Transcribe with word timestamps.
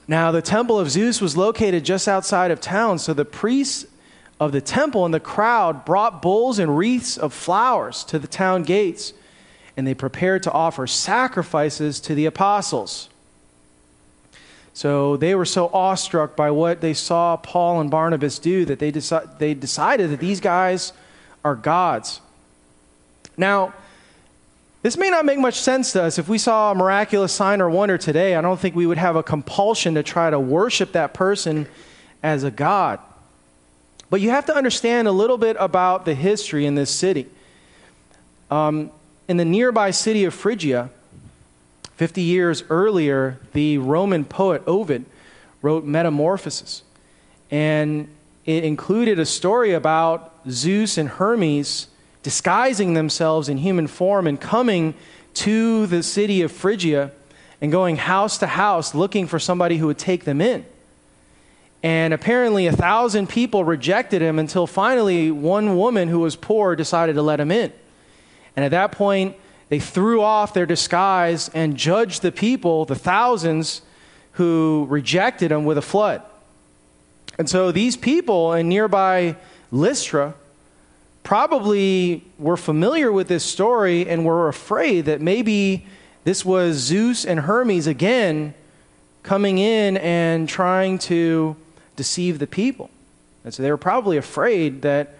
now 0.09 0.31
the 0.31 0.43
temple 0.43 0.79
of 0.79 0.91
Zeus 0.91 1.21
was 1.21 1.37
located 1.37 1.85
just 1.85 2.09
outside 2.09 2.51
of 2.51 2.61
town, 2.61 2.99
so 2.99 3.13
the 3.15 3.25
priests 3.25 3.87
of 4.41 4.53
the 4.53 4.61
temple, 4.61 5.05
and 5.05 5.15
the 5.15 5.21
crowd 5.21 5.85
brought 5.85 6.21
bulls 6.21 6.59
and 6.59 6.77
wreaths 6.77 7.17
of 7.17 7.33
flowers 7.33 8.03
to 8.05 8.19
the 8.19 8.27
town 8.27 8.65
gates, 8.65 9.13
and 9.77 9.87
they 9.87 9.95
prepared 9.95 10.43
to 10.43 10.51
offer 10.51 10.87
sacrifices 10.87 12.01
to 12.01 12.15
the 12.15 12.27
apostles. 12.27 13.09
So 14.75 15.17
they 15.17 15.35
were 15.35 15.45
so 15.45 15.69
awestruck 15.69 16.35
by 16.35 16.51
what 16.51 16.81
they 16.81 16.95
saw 16.95 17.37
Paul 17.37 17.81
and 17.81 17.91
Barnabas 17.91 18.39
do 18.39 18.65
that 18.65 18.79
they, 18.79 18.91
deci- 18.91 19.39
they 19.39 19.55
decided 19.55 20.11
that 20.11 20.21
these 20.21 20.41
guys 20.41 20.93
are 21.45 21.55
gods. 21.55 22.21
Now, 23.37 23.75
this 24.83 24.97
may 24.97 25.11
not 25.11 25.25
make 25.25 25.39
much 25.39 25.61
sense 25.61 25.93
to 25.93 26.03
us. 26.03 26.19
If 26.19 26.29
we 26.29 26.39
saw 26.39 26.73
a 26.73 26.75
miraculous 26.75 27.33
sign 27.33 27.61
or 27.61 27.71
wonder 27.71 27.99
today, 27.99 28.35
I 28.35 28.41
don't 28.41 28.59
think 28.59 28.75
we 28.75 28.87
would 28.87 28.99
have 28.99 29.15
a 29.15 29.23
compulsion 29.23 29.95
to 29.95 30.03
try 30.03 30.31
to 30.31 30.41
worship 30.41 30.93
that 30.93 31.15
person 31.15 31.69
as 32.23 32.43
a 32.43 32.51
god. 32.51 32.99
But 34.11 34.21
you 34.21 34.31
have 34.31 34.47
to 34.47 34.55
understand 34.55 35.07
a 35.07 35.13
little 35.13 35.39
bit 35.39 35.57
about 35.59 36.05
the 36.05 36.15
history 36.15 36.67
in 36.67 36.75
this 36.75 36.91
city. 36.91 37.29
Um, 38.51 38.91
in 39.29 39.37
the 39.37 39.45
nearby 39.45 39.93
city 39.93 40.25
of 40.25 40.35
Phrygia, 40.35 40.91
50 41.97 42.23
years 42.23 42.65
earlier, 42.71 43.39
the 43.53 43.79
Roman 43.79 44.25
poet 44.25 44.63
Ovid 44.67 45.05
wrote 45.61 45.85
Metamorphoses. 45.85 46.83
And 47.51 48.09
it 48.45 48.65
included 48.65 49.19
a 49.19 49.27
story 49.27 49.73
about 49.73 50.35
Zeus 50.51 50.99
and 50.99 51.09
Hermes 51.09 51.89
disguising 52.23 52.95
themselves 52.95 53.49
in 53.49 53.59
human 53.59 53.87
form 53.87 54.27
and 54.27 54.41
coming 54.41 54.95
to 55.35 55.87
the 55.87 56.03
city 56.03 56.43
of 56.43 56.53
Phrygia 56.53 57.13
and 57.61 57.71
going 57.71 57.97
house 57.97 58.39
to 58.39 58.47
house 58.47 58.95
looking 58.95 59.27
for 59.27 59.39
somebody 59.39 59.77
who 59.77 59.87
would 59.87 59.99
take 59.99 60.25
them 60.25 60.41
in. 60.41 60.65
And 61.83 62.15
apparently, 62.15 62.67
a 62.67 62.73
thousand 62.73 63.29
people 63.29 63.65
rejected 63.65 64.23
him 64.23 64.39
until 64.39 64.67
finally 64.67 65.31
one 65.31 65.77
woman 65.77 66.09
who 66.09 66.21
was 66.21 66.37
poor 66.37 66.77
decided 66.77 67.15
to 67.15 67.23
let 67.23 67.41
him 67.41 67.51
in. 67.51 67.73
And 68.55 68.65
at 68.65 68.71
that 68.71 68.93
point, 68.93 69.37
they 69.69 69.79
threw 69.79 70.21
off 70.21 70.55
their 70.55 70.67
disguise 70.67 71.49
and 71.55 71.77
judged 71.77 72.23
the 72.23 72.33
people, 72.33 72.85
the 72.85 72.95
thousands 72.95 73.83
who 74.33 74.87
rejected 74.89 75.53
him, 75.53 75.65
with 75.65 75.79
a 75.79 75.83
flood. 75.83 76.23
And 77.39 77.49
so 77.49 77.73
these 77.73 77.97
people 77.97 78.53
in 78.53 78.69
nearby 78.69 79.37
Lystra 79.71 80.35
probably 81.23 82.25
were 82.39 82.57
familiar 82.57 83.11
with 83.11 83.29
this 83.29 83.45
story 83.45 84.09
and 84.09 84.25
were 84.25 84.49
afraid 84.49 85.07
that 85.07 85.21
maybe 85.21 85.87
this 86.25 86.45
was 86.45 86.77
Zeus 86.77 87.25
and 87.25 87.41
Hermes 87.41 87.87
again 87.87 88.55
coming 89.23 89.59
in 89.59 89.97
and 89.97 90.49
trying 90.49 90.99
to 90.99 91.57
deceive 91.97 92.39
the 92.39 92.47
people. 92.47 92.91
And 93.45 93.53
so 93.53 93.63
they 93.63 93.71
were 93.71 93.77
probably 93.77 94.17
afraid 94.17 94.83
that 94.83 95.15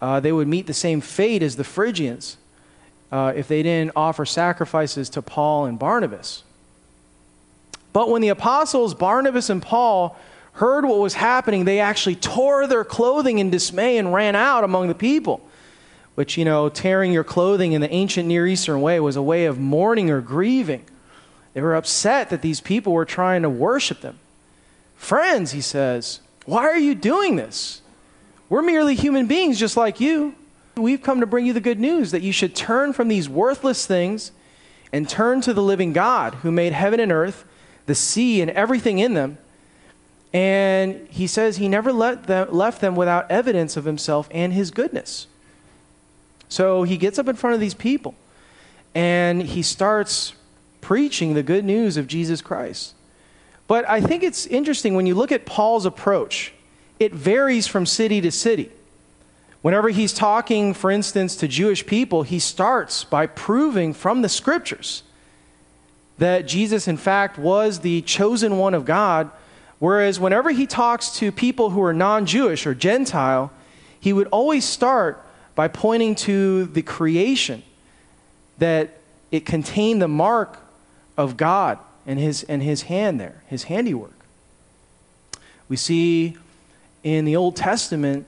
uh, 0.00 0.20
they 0.20 0.32
would 0.32 0.48
meet 0.48 0.66
the 0.66 0.74
same 0.74 1.00
fate 1.00 1.42
as 1.42 1.56
the 1.56 1.64
Phrygians 1.64 2.36
uh, 3.12 3.34
if 3.36 3.46
they 3.46 3.62
didn't 3.62 3.92
offer 3.94 4.24
sacrifices 4.24 5.10
to 5.10 5.22
Paul 5.22 5.66
and 5.66 5.78
Barnabas. 5.78 6.42
But 7.92 8.08
when 8.08 8.22
the 8.22 8.30
apostles, 8.30 8.94
Barnabas 8.94 9.50
and 9.50 9.62
Paul, 9.62 10.16
heard 10.54 10.86
what 10.86 10.98
was 10.98 11.14
happening, 11.14 11.66
they 11.66 11.78
actually 11.78 12.16
tore 12.16 12.66
their 12.66 12.84
clothing 12.84 13.38
in 13.38 13.50
dismay 13.50 13.98
and 13.98 14.14
ran 14.14 14.34
out 14.34 14.64
among 14.64 14.88
the 14.88 14.94
people. 14.94 15.46
Which, 16.14 16.36
you 16.36 16.44
know, 16.44 16.68
tearing 16.68 17.12
your 17.12 17.24
clothing 17.24 17.72
in 17.72 17.80
the 17.80 17.90
ancient 17.92 18.28
Near 18.28 18.46
Eastern 18.46 18.80
way 18.80 18.98
was 18.98 19.16
a 19.16 19.22
way 19.22 19.44
of 19.44 19.58
mourning 19.58 20.10
or 20.10 20.20
grieving. 20.20 20.84
They 21.54 21.60
were 21.60 21.74
upset 21.74 22.30
that 22.30 22.42
these 22.42 22.60
people 22.60 22.94
were 22.94 23.04
trying 23.04 23.42
to 23.42 23.50
worship 23.50 24.00
them. 24.00 24.18
Friends, 24.96 25.52
he 25.52 25.60
says, 25.60 26.20
why 26.44 26.64
are 26.64 26.78
you 26.78 26.94
doing 26.94 27.36
this? 27.36 27.82
We're 28.48 28.62
merely 28.62 28.94
human 28.94 29.26
beings 29.26 29.58
just 29.58 29.76
like 29.76 30.00
you. 30.00 30.34
We've 30.76 31.02
come 31.02 31.20
to 31.20 31.26
bring 31.26 31.44
you 31.44 31.52
the 31.52 31.60
good 31.60 31.80
news 31.80 32.12
that 32.12 32.22
you 32.22 32.32
should 32.32 32.54
turn 32.54 32.92
from 32.92 33.08
these 33.08 33.28
worthless 33.28 33.86
things 33.86 34.32
and 34.92 35.08
turn 35.08 35.40
to 35.42 35.52
the 35.52 35.62
living 35.62 35.92
God 35.92 36.36
who 36.36 36.50
made 36.50 36.72
heaven 36.72 37.00
and 37.00 37.12
earth, 37.12 37.44
the 37.86 37.94
sea, 37.94 38.40
and 38.40 38.50
everything 38.50 38.98
in 38.98 39.14
them. 39.14 39.38
And 40.32 41.06
he 41.08 41.26
says 41.26 41.58
he 41.58 41.68
never 41.68 41.92
let 41.92 42.24
them, 42.24 42.50
left 42.50 42.80
them 42.80 42.96
without 42.96 43.30
evidence 43.30 43.76
of 43.76 43.84
himself 43.84 44.28
and 44.30 44.52
his 44.52 44.70
goodness. 44.70 45.26
So 46.48 46.84
he 46.84 46.96
gets 46.96 47.18
up 47.18 47.28
in 47.28 47.36
front 47.36 47.54
of 47.54 47.60
these 47.60 47.74
people 47.74 48.14
and 48.94 49.42
he 49.42 49.62
starts 49.62 50.34
preaching 50.80 51.34
the 51.34 51.42
good 51.42 51.64
news 51.64 51.96
of 51.96 52.06
Jesus 52.06 52.40
Christ. 52.40 52.94
But 53.66 53.88
I 53.88 54.00
think 54.00 54.22
it's 54.22 54.46
interesting 54.46 54.94
when 54.94 55.06
you 55.06 55.14
look 55.14 55.32
at 55.32 55.46
Paul's 55.46 55.86
approach, 55.86 56.52
it 56.98 57.14
varies 57.14 57.66
from 57.66 57.86
city 57.86 58.20
to 58.20 58.30
city. 58.30 58.70
Whenever 59.62 59.90
he's 59.90 60.12
talking, 60.12 60.74
for 60.74 60.90
instance, 60.90 61.36
to 61.36 61.48
Jewish 61.48 61.86
people, 61.86 62.24
he 62.24 62.40
starts 62.40 63.04
by 63.04 63.26
proving 63.26 63.94
from 63.94 64.22
the 64.22 64.28
scriptures 64.28 65.04
that 66.18 66.46
Jesus, 66.46 66.88
in 66.88 66.96
fact, 66.96 67.38
was 67.38 67.80
the 67.80 68.02
chosen 68.02 68.58
one 68.58 68.74
of 68.74 68.84
God. 68.84 69.30
Whereas 69.78 70.20
whenever 70.20 70.50
he 70.50 70.66
talks 70.66 71.10
to 71.18 71.32
people 71.32 71.70
who 71.70 71.82
are 71.82 71.92
non 71.92 72.26
Jewish 72.26 72.66
or 72.66 72.74
Gentile, 72.74 73.52
he 73.98 74.12
would 74.12 74.28
always 74.28 74.64
start 74.64 75.24
by 75.54 75.68
pointing 75.68 76.14
to 76.16 76.66
the 76.66 76.82
creation, 76.82 77.62
that 78.58 78.98
it 79.30 79.46
contained 79.46 80.02
the 80.02 80.08
mark 80.08 80.58
of 81.16 81.36
God 81.36 81.78
and 82.06 82.18
his, 82.18 82.42
and 82.44 82.62
his 82.62 82.82
hand 82.82 83.20
there, 83.20 83.42
his 83.46 83.64
handiwork. 83.64 84.14
We 85.68 85.76
see 85.76 86.36
in 87.02 87.24
the 87.24 87.36
Old 87.36 87.56
Testament 87.56 88.26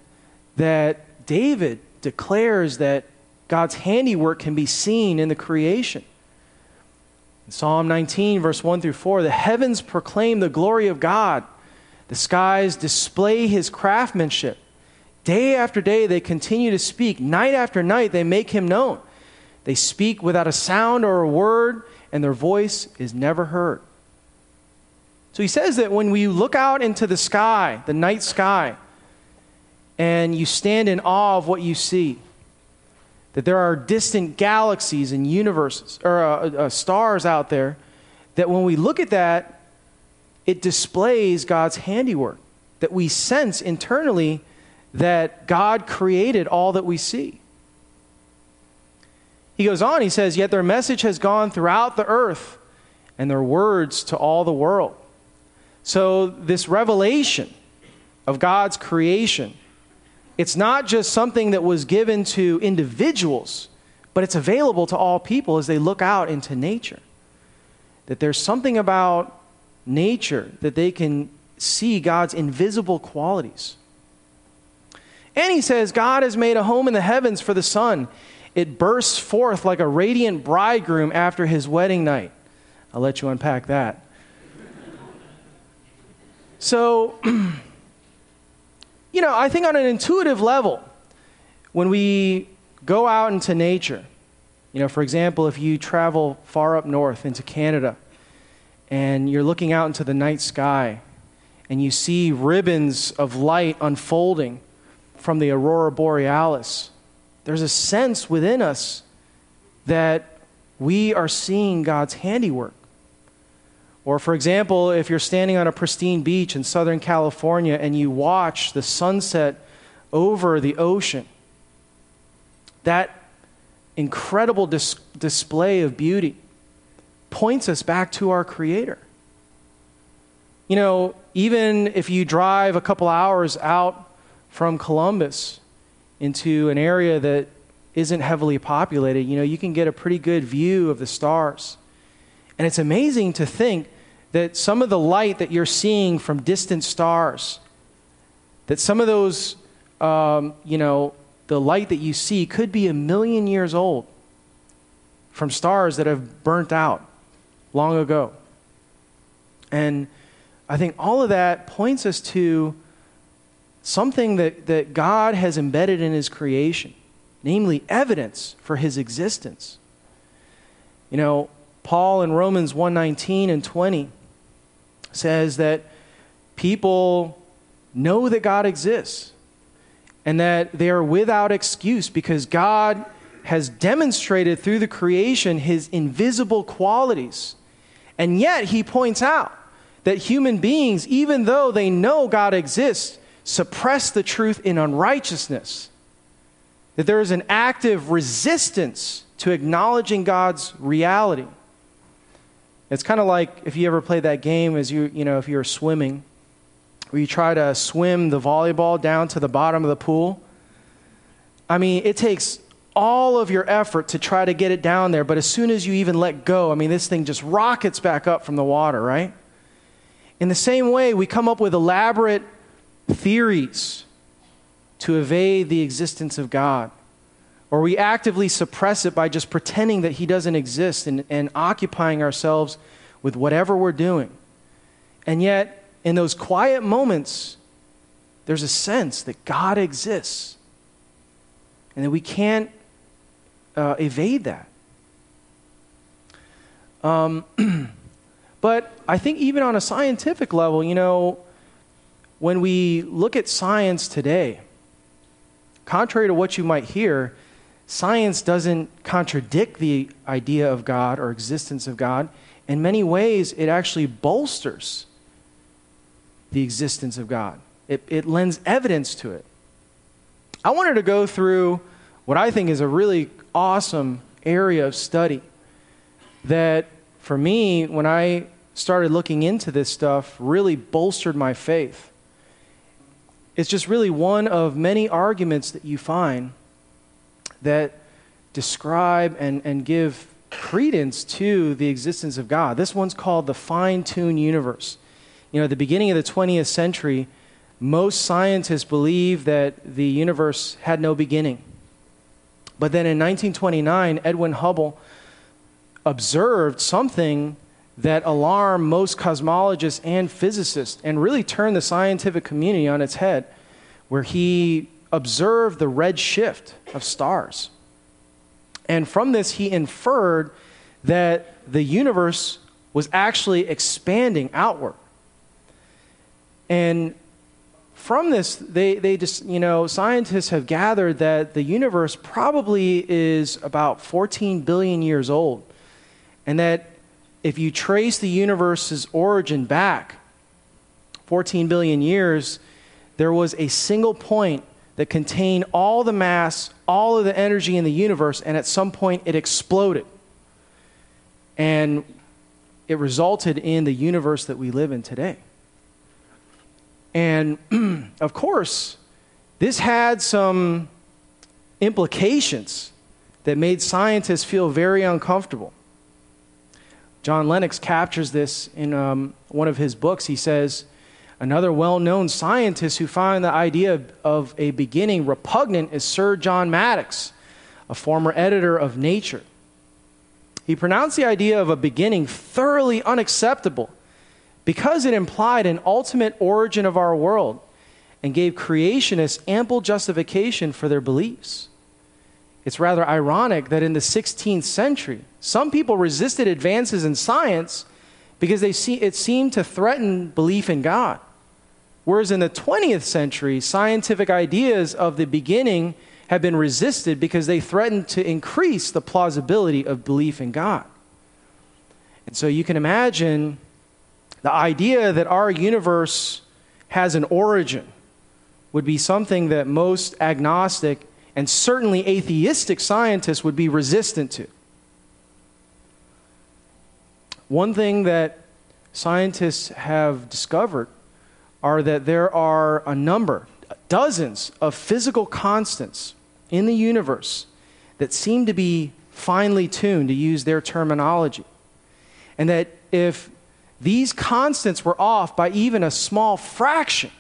that 0.57 1.05
David 1.27 1.81
declares 2.01 2.79
that 2.79 3.05
God's 3.49 3.75
handiwork 3.77 4.39
can 4.39 4.55
be 4.55 4.67
seen 4.67 5.19
in 5.19 5.29
the 5.29 5.35
creation. 5.35 6.05
In 7.47 7.53
Psalm 7.53 7.89
19, 7.89 8.41
verse 8.41 8.65
1 8.65 8.81
through 8.81 8.95
4, 8.95 9.23
the 9.23 9.31
heavens 9.31 9.83
proclaim 9.83 10.41
the 10.41 10.49
glory 10.49 10.87
of 10.87 11.01
God, 11.01 11.45
the 12.09 12.15
skies 12.15 12.77
display 12.77 13.47
his 13.47 13.71
craftsmanship. 13.71 14.59
Day 15.25 15.55
after 15.57 15.81
day, 15.81 16.07
they 16.07 16.21
continue 16.21 16.71
to 16.71 16.79
speak. 16.79 17.19
Night 17.21 17.55
after 17.55 17.83
night, 17.83 18.13
they 18.13 18.25
make 18.25 18.51
him 18.51 18.69
known. 18.69 18.99
They 19.65 19.75
speak 19.75 20.23
without 20.23 20.47
a 20.47 20.53
sound 20.53 21.05
or 21.05 21.23
a 21.23 21.29
word 21.29 21.83
and 22.15 22.23
their 22.23 22.33
voice 22.33 22.87
is 22.97 23.13
never 23.13 23.47
heard. 23.47 23.81
So 25.33 25.43
he 25.43 25.49
says 25.49 25.77
that 25.77 25.91
when 25.91 26.13
we 26.13 26.29
look 26.29 26.55
out 26.55 26.81
into 26.81 27.09
the 27.09 27.17
sky, 27.17 27.83
the 27.87 27.93
night 27.93 28.23
sky, 28.23 28.77
and 29.99 30.35
you 30.35 30.47
stand 30.47 30.89
in 30.89 31.01
awe 31.01 31.37
of 31.37 31.47
what 31.47 31.63
you 31.63 31.75
see, 31.75 32.19
that 33.35 33.45
there 33.45 33.59
are 33.59 33.77
distant 33.77 34.37
galaxies 34.37 35.13
and 35.13 35.27
universes, 35.27 35.99
or 36.05 36.23
uh, 36.23 36.51
uh, 36.51 36.69
stars 36.69 37.25
out 37.27 37.51
there, 37.51 37.77
that 38.35 38.51
when 38.51 38.65
we 38.65 38.77
look 38.77 38.99
at 38.99 39.11
that, 39.11 39.61
it 40.47 40.61
displays 40.61 41.45
God's 41.45 41.77
handiwork, 41.79 42.39
that 42.81 42.93
we 42.93 43.09
sense 43.09 43.63
internally 43.63 44.41
that 44.93 45.47
God 45.47 45.87
created 45.87 46.47
all 46.47 46.73
that 46.73 46.85
we 46.85 46.97
see. 46.97 47.41
He 49.57 49.65
goes 49.65 49.83
on, 49.83 50.03
he 50.03 50.09
says, 50.09 50.37
Yet 50.37 50.51
their 50.51 50.63
message 50.63 51.03
has 51.03 51.19
gone 51.19 51.51
throughout 51.51 51.97
the 51.97 52.07
earth, 52.07 52.59
and 53.17 53.31
their 53.31 53.43
words 53.43 54.03
to 54.05 54.17
all 54.17 54.45
the 54.45 54.53
world. 54.53 54.97
So, 55.83 56.27
this 56.27 56.69
revelation 56.69 57.53
of 58.27 58.39
God's 58.39 58.77
creation, 58.77 59.55
it's 60.37 60.57
not 60.57 60.87
just 60.87 61.13
something 61.13 61.53
that 61.53 61.63
was 61.63 61.85
given 61.85 62.25
to 62.25 62.59
individuals, 62.63 63.69
but 64.13 64.25
it's 64.25 64.35
available 64.35 64.87
to 64.87 64.97
all 64.97 65.19
people 65.19 65.59
as 65.59 65.67
they 65.67 65.79
look 65.79 66.03
out 66.03 66.29
into 66.29 66.57
nature. 66.57 67.01
That 68.07 68.21
there's 68.21 68.39
something 68.39 68.77
about 68.77 69.41
nature 69.87 70.53
that 70.61 70.75
they 70.75 70.91
can 70.91 71.31
see 71.57 72.01
God's 72.01 72.35
invisible 72.35 72.99
qualities. 72.99 73.77
And 75.37 75.53
he 75.53 75.61
says, 75.61 75.93
God 75.93 76.23
has 76.23 76.37
made 76.37 76.57
a 76.57 76.63
home 76.63 76.87
in 76.89 76.95
the 76.95 77.01
heavens 77.01 77.41
for 77.41 77.55
the 77.55 77.63
sun 77.63 78.09
it 78.55 78.79
bursts 78.79 79.19
forth 79.19 79.65
like 79.65 79.81
a 79.81 79.87
radiant 79.87 80.45
bridegroom 80.45 81.11
after 81.13 81.47
his 81.47 81.67
wedding 81.67 82.05
night. 82.05 82.31
I'll 82.93 83.01
let 83.01 83.21
you 83.21 83.29
unpack 83.29 83.67
that. 83.67 84.01
So, 86.61 87.19
you 89.15 89.21
know, 89.21 89.33
I 89.33 89.49
think 89.49 89.65
on 89.65 89.77
an 89.77 89.87
intuitive 89.87 90.41
level, 90.41 90.83
when 91.71 91.89
we 91.89 92.49
go 92.85 93.07
out 93.07 93.33
into 93.33 93.55
nature, 93.55 94.05
you 94.73 94.81
know, 94.81 94.89
for 94.89 95.05
example, 95.05 95.47
if 95.47 95.57
you 95.57 95.79
travel 95.79 96.37
far 96.43 96.77
up 96.77 96.85
north 96.85 97.25
into 97.25 97.41
Canada 97.45 97.95
and 98.91 99.31
you're 99.31 99.45
looking 99.45 99.73
out 99.73 99.87
into 99.87 100.03
the 100.03 100.15
night 100.15 100.41
sky 100.41 101.01
and 101.71 101.81
you 101.81 101.93
see 101.93 102.33
ribbons 102.33 103.13
of 103.13 103.37
light 103.37 103.77
unfolding 103.81 104.59
from 105.17 105.39
the 105.39 105.49
aurora 105.49 105.93
borealis, 105.93 106.91
there's 107.45 107.63
a 107.63 107.69
sense 107.69 108.29
within 108.29 108.61
us 108.61 109.05
that 109.87 110.41
we 110.81 111.15
are 111.15 111.29
seeing 111.29 111.85
God's 111.85 112.15
handiwork. 112.15 112.75
Or, 114.05 114.19
for 114.19 114.35
example, 114.35 114.91
if 114.91 115.09
you're 115.09 115.19
standing 115.19 115.57
on 115.57 115.67
a 115.67 115.73
pristine 115.73 116.23
beach 116.23 116.55
in 116.55 116.63
Southern 116.63 117.01
California 117.01 117.75
and 117.75 117.99
you 117.99 118.11
watch 118.11 118.75
the 118.75 118.83
sunset 118.83 119.67
over 120.13 120.61
the 120.61 120.77
ocean, 120.77 121.27
that 122.85 123.19
incredible 123.97 124.67
dis- 124.67 124.97
display 125.19 125.81
of 125.81 125.97
beauty 125.97 126.37
points 127.31 127.69
us 127.69 127.83
back 127.83 128.13
to 128.13 128.31
our 128.31 128.45
Creator. 128.45 128.99
You 130.69 130.77
know, 130.77 131.15
even 131.33 131.89
if 131.89 132.11
you 132.11 132.25
drive 132.25 132.77
a 132.77 132.81
couple 132.81 133.09
hours 133.09 133.57
out 133.59 134.11
from 134.51 134.79
Columbus 134.79 135.61
into 136.21 136.69
an 136.69 136.79
area 136.79 137.19
that 137.21 137.49
isn't 137.95 138.21
heavily 138.21 138.59
populated, 138.59 139.23
you 139.23 139.37
know, 139.37 139.43
you 139.43 139.59
can 139.59 139.73
get 139.73 139.89
a 139.89 139.93
pretty 139.93 140.19
good 140.19 140.45
view 140.45 140.91
of 140.91 140.99
the 140.99 141.07
stars. 141.07 141.77
And 142.59 142.67
it's 142.67 142.79
amazing 142.79 143.33
to 143.35 143.47
think 143.47 143.89
that 144.35 144.57
some 144.57 144.83
of 144.83 144.91
the 144.91 144.99
light 144.99 145.39
that 145.39 145.53
you're 145.53 145.65
seeing 145.65 146.19
from 146.19 146.43
distant 146.43 146.83
stars 146.83 147.61
that 148.67 148.81
some 148.81 149.01
of 149.01 149.07
those, 149.07 149.55
um, 150.01 150.55
you 150.65 150.77
know, 150.77 151.15
the 151.47 151.61
light 151.61 151.89
that 151.91 151.99
you 151.99 152.13
see 152.13 152.45
could 152.45 152.73
be 152.73 152.89
a 152.89 152.93
million 152.93 153.47
years 153.47 153.75
old 153.75 154.09
from 155.31 155.51
stars 155.51 155.99
that 155.99 156.09
have 156.09 156.43
burnt 156.43 156.73
out 156.73 157.09
long 157.73 157.97
ago. 157.97 158.33
And 159.71 160.09
I 160.69 160.79
think 160.79 160.97
all 160.99 161.23
of 161.23 161.29
that 161.29 161.69
points 161.69 162.05
us 162.05 162.21
to 162.33 162.75
something 163.85 164.35
that, 164.35 164.67
that 164.67 164.95
God 164.95 165.37
has 165.37 165.57
embedded 165.57 166.01
in 166.01 166.11
his 166.11 166.29
creation, 166.29 166.93
namely 167.45 167.85
evidence 167.89 168.57
for 168.63 168.75
his 168.75 168.99
existence. 168.99 169.79
You 171.09 171.19
know, 171.19 171.51
Paul 171.85 172.23
in 172.23 172.33
Romans 172.33 172.75
119 172.75 173.49
and 173.49 173.63
20 173.63 174.11
says 175.17 175.57
that 175.57 175.83
people 176.57 177.41
know 177.95 178.29
that 178.29 178.43
God 178.43 178.67
exists 178.67 179.33
and 180.25 180.41
that 180.41 180.73
they 180.73 180.91
are 180.91 181.03
without 181.03 181.53
excuse 181.53 182.09
because 182.09 182.47
God 182.47 183.05
has 183.45 183.69
demonstrated 183.69 184.59
through 184.59 184.79
the 184.79 184.89
creation 184.89 185.59
his 185.59 185.89
invisible 185.89 186.65
qualities. 186.65 187.57
And 188.17 188.41
yet, 188.41 188.65
he 188.65 188.83
points 188.83 189.21
out 189.21 189.53
that 190.05 190.19
human 190.19 190.59
beings, 190.59 191.07
even 191.09 191.45
though 191.45 191.71
they 191.71 191.91
know 191.91 192.29
God 192.29 192.55
exists, 192.55 193.19
suppress 193.43 194.11
the 194.11 194.23
truth 194.23 194.61
in 194.65 194.79
unrighteousness. 194.79 195.91
That 196.97 197.07
there 197.07 197.21
is 197.21 197.31
an 197.31 197.43
active 197.49 198.11
resistance 198.11 199.25
to 199.39 199.51
acknowledging 199.51 200.25
God's 200.25 200.73
reality. 200.79 201.47
It's 202.95 203.03
kind 203.03 203.21
of 203.21 203.27
like 203.27 203.51
if 203.65 203.77
you 203.77 203.87
ever 203.87 204.01
played 204.01 204.23
that 204.23 204.41
game 204.41 204.77
as 204.77 204.91
you, 204.91 205.11
you 205.13 205.25
know, 205.25 205.39
if 205.39 205.49
you're 205.49 205.65
swimming, 205.65 206.23
where 207.11 207.21
you 207.21 207.27
try 207.27 207.55
to 207.55 207.75
swim 207.75 208.31
the 208.31 208.41
volleyball 208.41 209.01
down 209.01 209.29
to 209.29 209.41
the 209.41 209.49
bottom 209.49 209.85
of 209.85 209.89
the 209.89 209.97
pool. 209.97 210.41
I 211.69 211.79
mean, 211.79 212.03
it 212.05 212.17
takes 212.17 212.59
all 212.97 213.39
of 213.39 213.51
your 213.51 213.69
effort 213.69 214.09
to 214.09 214.19
try 214.19 214.45
to 214.45 214.55
get 214.55 214.71
it 214.71 214.83
down 214.83 215.11
there, 215.11 215.25
but 215.25 215.37
as 215.37 215.47
soon 215.47 215.71
as 215.71 215.87
you 215.87 215.93
even 215.95 216.19
let 216.19 216.45
go, 216.45 216.71
I 216.71 216.75
mean, 216.75 216.91
this 216.91 217.09
thing 217.09 217.25
just 217.25 217.43
rockets 217.43 218.01
back 218.01 218.27
up 218.27 218.45
from 218.45 218.57
the 218.57 218.65
water, 218.65 219.03
right? 219.03 219.33
In 220.41 220.49
the 220.49 220.55
same 220.55 220.91
way, 220.91 221.15
we 221.15 221.27
come 221.27 221.49
up 221.49 221.61
with 221.61 221.75
elaborate 221.75 222.43
theories 223.09 224.05
to 225.01 225.17
evade 225.17 225.69
the 225.69 225.83
existence 225.83 226.39
of 226.39 226.51
God. 226.51 226.91
Or 227.75 227.81
we 227.81 227.99
actively 227.99 228.49
suppress 228.49 229.05
it 229.05 229.17
by 229.17 229.29
just 229.29 229.51
pretending 229.51 230.03
that 230.03 230.13
He 230.13 230.27
doesn't 230.27 230.55
exist 230.55 231.09
and, 231.09 231.25
and 231.29 231.51
occupying 231.57 232.23
ourselves 232.23 232.79
with 233.21 233.35
whatever 233.35 233.77
we're 233.77 233.91
doing. 233.91 234.31
And 235.27 235.43
yet, 235.43 235.85
in 236.05 236.15
those 236.15 236.35
quiet 236.35 236.85
moments, 236.85 237.57
there's 238.47 238.63
a 238.63 238.69
sense 238.69 239.25
that 239.25 239.45
God 239.45 239.77
exists 239.77 240.57
and 241.97 242.05
that 242.05 242.11
we 242.11 242.21
can't 242.21 242.71
uh, 243.75 243.97
evade 243.99 244.45
that. 244.45 244.69
Um, 247.03 247.45
but 248.61 248.97
I 249.09 249.19
think 249.19 249.39
even 249.39 249.65
on 249.65 249.75
a 249.75 249.81
scientific 249.81 250.53
level, 250.53 250.85
you 250.85 250.95
know, 250.95 251.39
when 252.39 252.61
we 252.61 253.03
look 253.03 253.35
at 253.35 253.49
science 253.49 254.07
today, 254.07 254.61
contrary 255.87 256.29
to 256.29 256.35
what 256.35 256.57
you 256.57 256.63
might 256.63 256.85
hear, 256.85 257.35
science 257.87 258.43
doesn't 258.43 258.91
contradict 259.05 259.79
the 259.79 260.09
idea 260.27 260.71
of 260.71 260.85
God 260.85 261.19
or 261.19 261.31
existence 261.31 261.87
of 261.87 261.97
God. 261.97 262.29
In 262.67 262.81
many 262.81 263.03
ways, 263.03 263.53
it 263.53 263.69
actually 263.69 264.07
bolsters 264.07 265.07
the 266.53 266.63
existence 266.63 267.19
of 267.19 267.27
God, 267.27 267.59
it, 267.89 268.03
it 268.07 268.27
lends 268.27 268.61
evidence 268.65 269.15
to 269.17 269.33
it. 269.33 269.45
I 270.65 270.71
wanted 270.71 270.95
to 270.95 271.03
go 271.03 271.27
through 271.27 271.81
what 272.25 272.39
I 272.39 272.51
think 272.51 272.71
is 272.71 272.81
a 272.81 272.89
really 272.89 273.29
awesome 273.55 274.21
area 274.45 274.87
of 274.87 274.95
study 274.95 275.43
that, 276.45 276.87
for 277.19 277.37
me, 277.37 277.87
when 277.87 278.07
I 278.07 278.47
started 278.75 279.11
looking 279.11 279.43
into 279.43 279.71
this 279.71 279.91
stuff, 279.91 280.37
really 280.39 280.77
bolstered 280.77 281.37
my 281.37 281.55
faith. 281.55 282.11
It's 283.57 283.69
just 283.69 283.89
really 283.89 284.11
one 284.11 284.49
of 284.49 284.77
many 284.77 285.09
arguments 285.09 285.71
that 285.73 285.85
you 285.85 285.99
find 285.99 286.53
that 287.65 287.93
describe 288.53 289.37
and, 289.39 289.61
and 289.65 289.85
give 289.85 290.27
credence 290.51 291.25
to 291.25 291.75
the 291.75 291.89
existence 291.89 292.39
of 292.39 292.49
God. 292.49 292.77
This 292.77 292.95
one's 292.95 293.15
called 293.15 293.47
the 293.47 293.55
fine 293.55 294.05
tuned 294.05 294.41
universe. 294.41 294.97
You 295.53 295.61
know, 295.61 295.65
at 295.65 295.71
the 295.71 295.77
beginning 295.77 296.11
of 296.11 296.17
the 296.17 296.23
20th 296.23 296.67
century, 296.67 297.27
most 297.81 298.23
scientists 298.23 298.85
believed 298.85 299.47
that 299.47 299.75
the 299.85 300.05
universe 300.05 300.77
had 300.83 301.01
no 301.01 301.15
beginning. 301.15 301.59
But 302.79 302.93
then 302.93 303.07
in 303.07 303.19
1929, 303.19 304.21
Edwin 304.25 304.53
Hubble 304.53 304.99
observed 306.07 306.81
something 306.81 307.57
that 307.97 308.25
alarmed 308.25 308.85
most 308.85 309.17
cosmologists 309.17 310.01
and 310.05 310.31
physicists 310.31 311.01
and 311.05 311.23
really 311.23 311.45
turned 311.45 311.77
the 311.77 311.81
scientific 311.81 312.45
community 312.45 312.89
on 312.89 313.01
its 313.01 313.17
head, 313.17 313.45
where 314.09 314.23
he 314.23 314.89
observed 315.15 315.79
the 315.79 315.89
red 315.89 316.19
shift 316.19 316.75
of 316.93 317.05
stars. 317.05 317.71
And 318.89 319.09
from 319.09 319.33
this, 319.33 319.53
he 319.53 319.71
inferred 319.71 320.51
that 321.05 321.55
the 321.71 321.83
universe 321.83 322.59
was 322.93 323.09
actually 323.13 323.69
expanding 323.69 324.51
outward. 324.53 324.95
And 326.69 327.15
from 327.95 328.31
this, 328.31 328.57
they, 328.57 328.97
they 328.97 329.17
just, 329.17 329.45
you 329.45 329.61
know, 329.61 329.87
scientists 329.87 330.49
have 330.49 330.67
gathered 330.67 331.19
that 331.19 331.55
the 331.55 331.63
universe 331.63 332.17
probably 332.17 333.09
is 333.09 333.59
about 333.63 334.01
14 334.01 334.63
billion 334.63 335.01
years 335.01 335.31
old. 335.31 335.65
And 336.47 336.59
that 336.59 336.91
if 337.43 337.59
you 337.59 337.71
trace 337.71 338.19
the 338.19 338.29
universe's 338.29 339.07
origin 339.13 339.65
back 339.65 340.17
14 341.27 341.69
billion 341.69 342.03
years, 342.03 342.59
there 343.17 343.33
was 343.33 343.55
a 343.59 343.69
single 343.69 344.13
point 344.13 344.65
that 344.97 345.11
contained 345.11 345.65
all 345.73 346.05
the 346.05 346.13
mass, 346.13 346.71
all 346.87 347.19
of 347.19 347.25
the 347.25 347.37
energy 347.37 347.77
in 347.77 347.85
the 347.85 347.93
universe, 347.93 348.41
and 348.41 348.57
at 348.57 348.67
some 348.67 348.93
point 348.93 349.23
it 349.25 349.35
exploded. 349.35 350.07
And 351.57 352.05
it 352.87 352.99
resulted 352.99 353.59
in 353.59 353.85
the 353.85 353.95
universe 353.95 354.45
that 354.45 354.59
we 354.59 354.71
live 354.71 354.93
in 354.93 355.03
today. 355.03 355.37
And 357.13 357.59
of 358.21 358.33
course, 358.35 358.97
this 359.59 359.79
had 359.79 360.21
some 360.21 360.89
implications 361.81 362.93
that 363.45 363.59
made 363.59 363.81
scientists 363.81 364.45
feel 364.45 364.69
very 364.69 365.03
uncomfortable. 365.03 365.73
John 367.23 367.49
Lennox 367.49 367.79
captures 367.79 368.33
this 368.33 368.69
in 368.75 368.93
um, 368.93 369.35
one 369.49 369.69
of 369.69 369.77
his 369.77 369.95
books. 369.95 370.27
He 370.27 370.37
says, 370.37 370.85
Another 371.41 371.73
well 371.73 371.99
known 371.99 372.29
scientist 372.29 372.99
who 372.99 373.07
found 373.07 373.45
the 373.45 373.53
idea 373.53 374.01
of 374.23 374.55
a 374.57 374.71
beginning 374.71 375.27
repugnant 375.27 375.93
is 375.93 376.05
Sir 376.05 376.37
John 376.37 376.71
Maddox, 376.71 377.33
a 377.91 377.95
former 377.95 378.33
editor 378.37 378.77
of 378.77 378.97
Nature. 378.97 379.43
He 380.67 380.77
pronounced 380.77 381.17
the 381.17 381.25
idea 381.25 381.61
of 381.61 381.69
a 381.69 381.77
beginning 381.77 382.27
thoroughly 382.27 383.03
unacceptable 383.03 383.91
because 384.65 385.05
it 385.05 385.13
implied 385.13 385.67
an 385.67 385.81
ultimate 385.85 386.37
origin 386.39 386.87
of 386.87 386.97
our 386.97 387.15
world 387.15 387.61
and 388.23 388.33
gave 388.33 388.55
creationists 388.55 389.43
ample 389.47 389.83
justification 389.83 390.73
for 390.73 390.89
their 390.89 391.03
beliefs. 391.03 391.69
It's 392.65 392.81
rather 392.81 393.07
ironic 393.07 393.69
that 393.69 393.83
in 393.83 393.93
the 393.93 394.01
16th 394.01 394.65
century, 394.65 395.23
some 395.39 395.71
people 395.71 395.99
resisted 395.99 396.49
advances 396.49 397.05
in 397.05 397.15
science 397.15 397.85
because 398.41 398.61
they 398.61 398.73
see, 398.73 398.95
it 398.95 399.15
seemed 399.15 399.53
to 399.55 399.65
threaten 399.65 400.29
belief 400.29 400.69
in 400.69 400.83
God. 400.83 401.21
Whereas 402.05 402.31
in 402.31 402.41
the 402.41 402.51
20th 402.51 403.03
century, 403.03 403.61
scientific 403.61 404.29
ideas 404.29 404.95
of 404.95 405.17
the 405.17 405.25
beginning 405.25 405.95
have 406.29 406.43
been 406.43 406.57
resisted 406.57 407.21
because 407.21 407.47
they 407.47 407.61
threatened 407.61 408.09
to 408.09 408.27
increase 408.27 408.91
the 408.91 409.01
plausibility 409.01 409.87
of 409.87 410.05
belief 410.05 410.41
in 410.41 410.53
God. 410.53 410.85
And 412.27 412.37
so 412.37 412.47
you 412.47 412.65
can 412.65 412.77
imagine 412.77 413.59
the 414.43 414.53
idea 414.53 415.13
that 415.13 415.27
our 415.27 415.51
universe 415.51 416.43
has 416.89 417.15
an 417.15 417.25
origin 417.25 417.87
would 418.73 418.85
be 418.85 418.99
something 418.99 419.49
that 419.49 419.67
most 419.67 420.15
agnostic 420.21 421.01
and 421.37 421.49
certainly 421.49 422.07
atheistic 422.07 422.81
scientists 422.81 423.43
would 423.45 423.57
be 423.57 423.69
resistant 423.69 424.31
to. 424.33 424.47
One 427.49 427.75
thing 427.75 428.05
that 428.05 428.39
scientists 428.93 429.69
have 429.69 430.31
discovered 430.31 430.89
are 431.63 431.83
that 431.83 432.07
there 432.07 432.33
are 432.35 432.83
a 432.87 432.95
number, 432.95 433.47
dozens 433.89 434.53
of 434.61 434.75
physical 434.75 435.27
constants 435.27 436.15
in 436.51 436.67
the 436.67 436.75
universe 436.75 437.47
that 437.99 438.13
seem 438.13 438.47
to 438.47 438.53
be 438.53 438.93
finely 439.11 439.69
tuned, 439.69 440.09
to 440.09 440.15
use 440.15 440.45
their 440.45 440.61
terminology. 440.61 441.45
And 442.37 442.49
that 442.49 442.69
if 442.91 443.31
these 443.81 444.13
constants 444.13 444.85
were 444.85 445.01
off 445.01 445.37
by 445.37 445.51
even 445.51 445.83
a 445.83 445.91
small 445.91 446.37
fraction, 446.37 447.11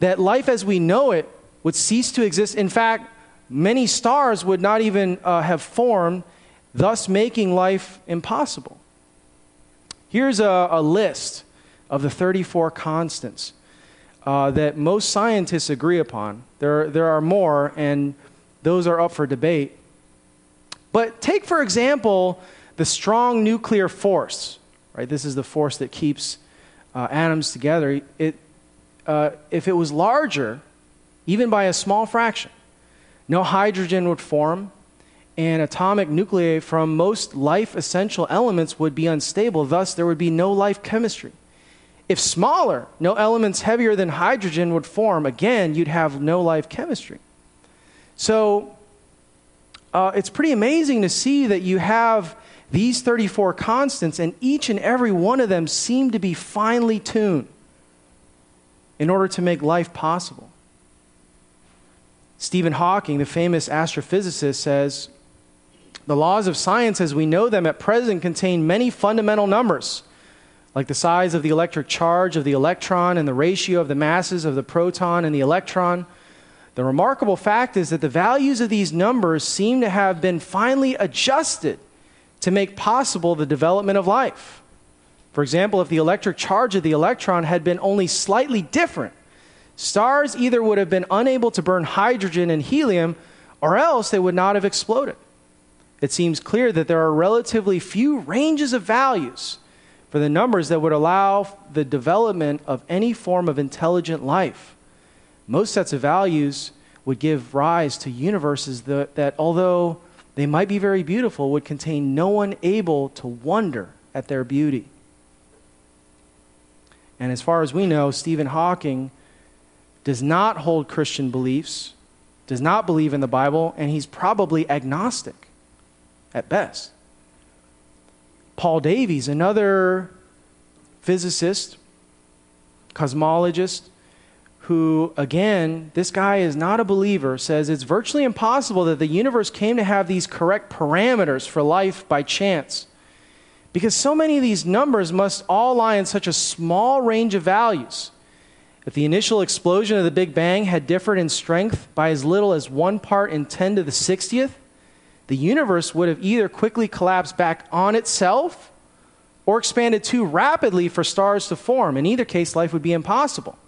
that 0.00 0.18
life 0.18 0.48
as 0.48 0.64
we 0.64 0.78
know 0.78 1.12
it 1.12 1.28
would 1.62 1.74
cease 1.74 2.10
to 2.12 2.24
exist. 2.24 2.56
In 2.56 2.68
fact, 2.68 3.08
many 3.48 3.86
stars 3.86 4.44
would 4.44 4.60
not 4.60 4.80
even 4.80 5.18
uh, 5.22 5.42
have 5.42 5.62
formed, 5.62 6.24
thus 6.74 7.08
making 7.08 7.54
life 7.54 8.00
impossible. 8.06 8.78
Here's 10.12 10.40
a, 10.40 10.68
a 10.70 10.82
list 10.82 11.42
of 11.88 12.02
the 12.02 12.10
34 12.10 12.70
constants 12.70 13.54
uh, 14.26 14.50
that 14.50 14.76
most 14.76 15.08
scientists 15.08 15.70
agree 15.70 15.98
upon. 15.98 16.42
There, 16.58 16.90
there 16.90 17.06
are 17.06 17.22
more, 17.22 17.72
and 17.76 18.12
those 18.62 18.86
are 18.86 19.00
up 19.00 19.12
for 19.12 19.26
debate. 19.26 19.72
But 20.92 21.22
take, 21.22 21.46
for 21.46 21.62
example, 21.62 22.42
the 22.76 22.84
strong 22.84 23.42
nuclear 23.42 23.88
force. 23.88 24.58
Right, 24.92 25.08
this 25.08 25.24
is 25.24 25.34
the 25.34 25.42
force 25.42 25.78
that 25.78 25.90
keeps 25.90 26.36
uh, 26.94 27.08
atoms 27.10 27.52
together. 27.52 28.02
It, 28.18 28.34
uh, 29.06 29.30
if 29.50 29.66
it 29.66 29.72
was 29.72 29.90
larger, 29.90 30.60
even 31.26 31.48
by 31.48 31.64
a 31.64 31.72
small 31.72 32.04
fraction, 32.04 32.50
no 33.28 33.42
hydrogen 33.42 34.10
would 34.10 34.20
form, 34.20 34.72
and 35.36 35.62
atomic 35.62 36.08
nuclei 36.08 36.60
from 36.60 36.96
most 36.96 37.34
life 37.34 37.74
essential 37.74 38.26
elements 38.28 38.78
would 38.78 38.94
be 38.94 39.06
unstable. 39.06 39.64
Thus, 39.64 39.94
there 39.94 40.06
would 40.06 40.18
be 40.18 40.30
no 40.30 40.52
life 40.52 40.82
chemistry. 40.82 41.32
If 42.08 42.18
smaller, 42.20 42.86
no 43.00 43.14
elements 43.14 43.62
heavier 43.62 43.96
than 43.96 44.10
hydrogen 44.10 44.74
would 44.74 44.84
form. 44.84 45.24
Again, 45.24 45.74
you'd 45.74 45.88
have 45.88 46.20
no 46.20 46.42
life 46.42 46.68
chemistry. 46.68 47.18
So, 48.16 48.76
uh, 49.94 50.12
it's 50.14 50.28
pretty 50.28 50.52
amazing 50.52 51.02
to 51.02 51.08
see 51.08 51.46
that 51.46 51.60
you 51.60 51.78
have 51.78 52.36
these 52.70 53.02
34 53.02 53.52
constants, 53.54 54.18
and 54.18 54.34
each 54.40 54.70
and 54.70 54.78
every 54.78 55.12
one 55.12 55.40
of 55.40 55.48
them 55.48 55.66
seem 55.66 56.10
to 56.10 56.18
be 56.18 56.34
finely 56.34 56.98
tuned 56.98 57.48
in 58.98 59.10
order 59.10 59.28
to 59.28 59.42
make 59.42 59.62
life 59.62 59.92
possible. 59.92 60.50
Stephen 62.38 62.72
Hawking, 62.72 63.18
the 63.18 63.26
famous 63.26 63.68
astrophysicist, 63.68 64.56
says 64.56 65.08
the 66.06 66.16
laws 66.16 66.46
of 66.46 66.56
science 66.56 67.00
as 67.00 67.14
we 67.14 67.26
know 67.26 67.48
them 67.48 67.66
at 67.66 67.78
present 67.78 68.22
contain 68.22 68.66
many 68.66 68.90
fundamental 68.90 69.46
numbers, 69.46 70.02
like 70.74 70.88
the 70.88 70.94
size 70.94 71.34
of 71.34 71.42
the 71.42 71.50
electric 71.50 71.86
charge 71.86 72.36
of 72.36 72.44
the 72.44 72.52
electron 72.52 73.16
and 73.16 73.28
the 73.28 73.34
ratio 73.34 73.80
of 73.80 73.88
the 73.88 73.94
masses 73.94 74.44
of 74.44 74.54
the 74.54 74.62
proton 74.62 75.24
and 75.24 75.34
the 75.34 75.40
electron. 75.40 76.06
The 76.74 76.84
remarkable 76.84 77.36
fact 77.36 77.76
is 77.76 77.90
that 77.90 78.00
the 78.00 78.08
values 78.08 78.60
of 78.60 78.70
these 78.70 78.92
numbers 78.92 79.44
seem 79.44 79.80
to 79.82 79.90
have 79.90 80.20
been 80.20 80.40
finely 80.40 80.94
adjusted 80.94 81.78
to 82.40 82.50
make 82.50 82.76
possible 82.76 83.34
the 83.34 83.46
development 83.46 83.98
of 83.98 84.06
life. 84.06 84.62
For 85.32 85.42
example, 85.42 85.80
if 85.80 85.88
the 85.88 85.98
electric 85.98 86.36
charge 86.36 86.74
of 86.74 86.82
the 86.82 86.92
electron 86.92 87.44
had 87.44 87.62
been 87.62 87.78
only 87.80 88.06
slightly 88.06 88.62
different, 88.62 89.14
stars 89.76 90.36
either 90.36 90.62
would 90.62 90.78
have 90.78 90.90
been 90.90 91.06
unable 91.10 91.50
to 91.52 91.62
burn 91.62 91.84
hydrogen 91.84 92.50
and 92.50 92.60
helium 92.60 93.16
or 93.60 93.76
else 93.76 94.10
they 94.10 94.18
would 94.18 94.34
not 94.34 94.56
have 94.56 94.64
exploded. 94.64 95.16
It 96.02 96.10
seems 96.10 96.40
clear 96.40 96.72
that 96.72 96.88
there 96.88 97.00
are 97.00 97.14
relatively 97.14 97.78
few 97.78 98.18
ranges 98.18 98.72
of 98.72 98.82
values 98.82 99.58
for 100.10 100.18
the 100.18 100.28
numbers 100.28 100.68
that 100.68 100.80
would 100.80 100.92
allow 100.92 101.46
the 101.72 101.84
development 101.84 102.60
of 102.66 102.82
any 102.88 103.12
form 103.12 103.48
of 103.48 103.56
intelligent 103.56 104.26
life. 104.26 104.74
Most 105.46 105.72
sets 105.72 105.92
of 105.92 106.00
values 106.00 106.72
would 107.04 107.20
give 107.20 107.54
rise 107.54 107.96
to 107.98 108.10
universes 108.10 108.82
that, 108.82 109.14
that 109.14 109.36
although 109.38 110.00
they 110.34 110.44
might 110.44 110.68
be 110.68 110.78
very 110.78 111.04
beautiful, 111.04 111.52
would 111.52 111.64
contain 111.64 112.16
no 112.16 112.28
one 112.28 112.56
able 112.64 113.10
to 113.10 113.28
wonder 113.28 113.90
at 114.12 114.26
their 114.26 114.42
beauty. 114.42 114.86
And 117.20 117.30
as 117.30 117.40
far 117.40 117.62
as 117.62 117.72
we 117.72 117.86
know, 117.86 118.10
Stephen 118.10 118.48
Hawking 118.48 119.12
does 120.02 120.20
not 120.20 120.58
hold 120.58 120.88
Christian 120.88 121.30
beliefs, 121.30 121.92
does 122.48 122.60
not 122.60 122.86
believe 122.86 123.14
in 123.14 123.20
the 123.20 123.28
Bible, 123.28 123.72
and 123.76 123.88
he's 123.88 124.06
probably 124.06 124.68
agnostic 124.68 125.48
at 126.34 126.48
best. 126.48 126.90
Paul 128.56 128.80
Davies, 128.80 129.28
another 129.28 130.10
physicist, 131.00 131.76
cosmologist, 132.94 133.88
who, 134.66 135.12
again, 135.16 135.90
this 135.94 136.12
guy 136.12 136.36
is 136.36 136.54
not 136.54 136.78
a 136.78 136.84
believer, 136.84 137.36
says 137.36 137.68
it's 137.68 137.82
virtually 137.82 138.22
impossible 138.22 138.84
that 138.84 139.00
the 139.00 139.08
universe 139.08 139.50
came 139.50 139.76
to 139.76 139.84
have 139.84 140.06
these 140.06 140.26
correct 140.26 140.70
parameters 140.70 141.48
for 141.48 141.62
life 141.62 142.08
by 142.08 142.22
chance. 142.22 142.86
Because 143.72 143.94
so 143.94 144.14
many 144.14 144.36
of 144.36 144.42
these 144.42 144.64
numbers 144.64 145.12
must 145.12 145.44
all 145.48 145.74
lie 145.74 145.96
in 145.96 146.06
such 146.06 146.26
a 146.26 146.32
small 146.32 147.02
range 147.02 147.34
of 147.34 147.42
values. 147.42 148.12
If 148.86 148.94
the 148.94 149.04
initial 149.04 149.40
explosion 149.40 149.98
of 149.98 150.04
the 150.04 150.10
Big 150.10 150.34
Bang 150.34 150.66
had 150.66 150.86
differed 150.86 151.18
in 151.18 151.28
strength 151.28 151.88
by 151.94 152.10
as 152.10 152.24
little 152.24 152.52
as 152.52 152.70
one 152.70 153.00
part 153.00 153.32
in 153.32 153.46
10 153.46 153.76
to 153.76 153.82
the 153.82 153.90
60th, 153.90 154.52
the 155.26 155.36
universe 155.36 155.94
would 155.94 156.08
have 156.08 156.22
either 156.22 156.48
quickly 156.48 156.88
collapsed 156.88 157.36
back 157.36 157.66
on 157.70 157.94
itself 157.94 158.70
or 159.46 159.58
expanded 159.58 160.04
too 160.04 160.24
rapidly 160.24 160.88
for 160.88 161.02
stars 161.02 161.48
to 161.48 161.56
form. 161.56 161.96
In 161.96 162.06
either 162.06 162.24
case, 162.24 162.54
life 162.54 162.72
would 162.72 162.82
be 162.82 162.92
impossible. 162.92 163.58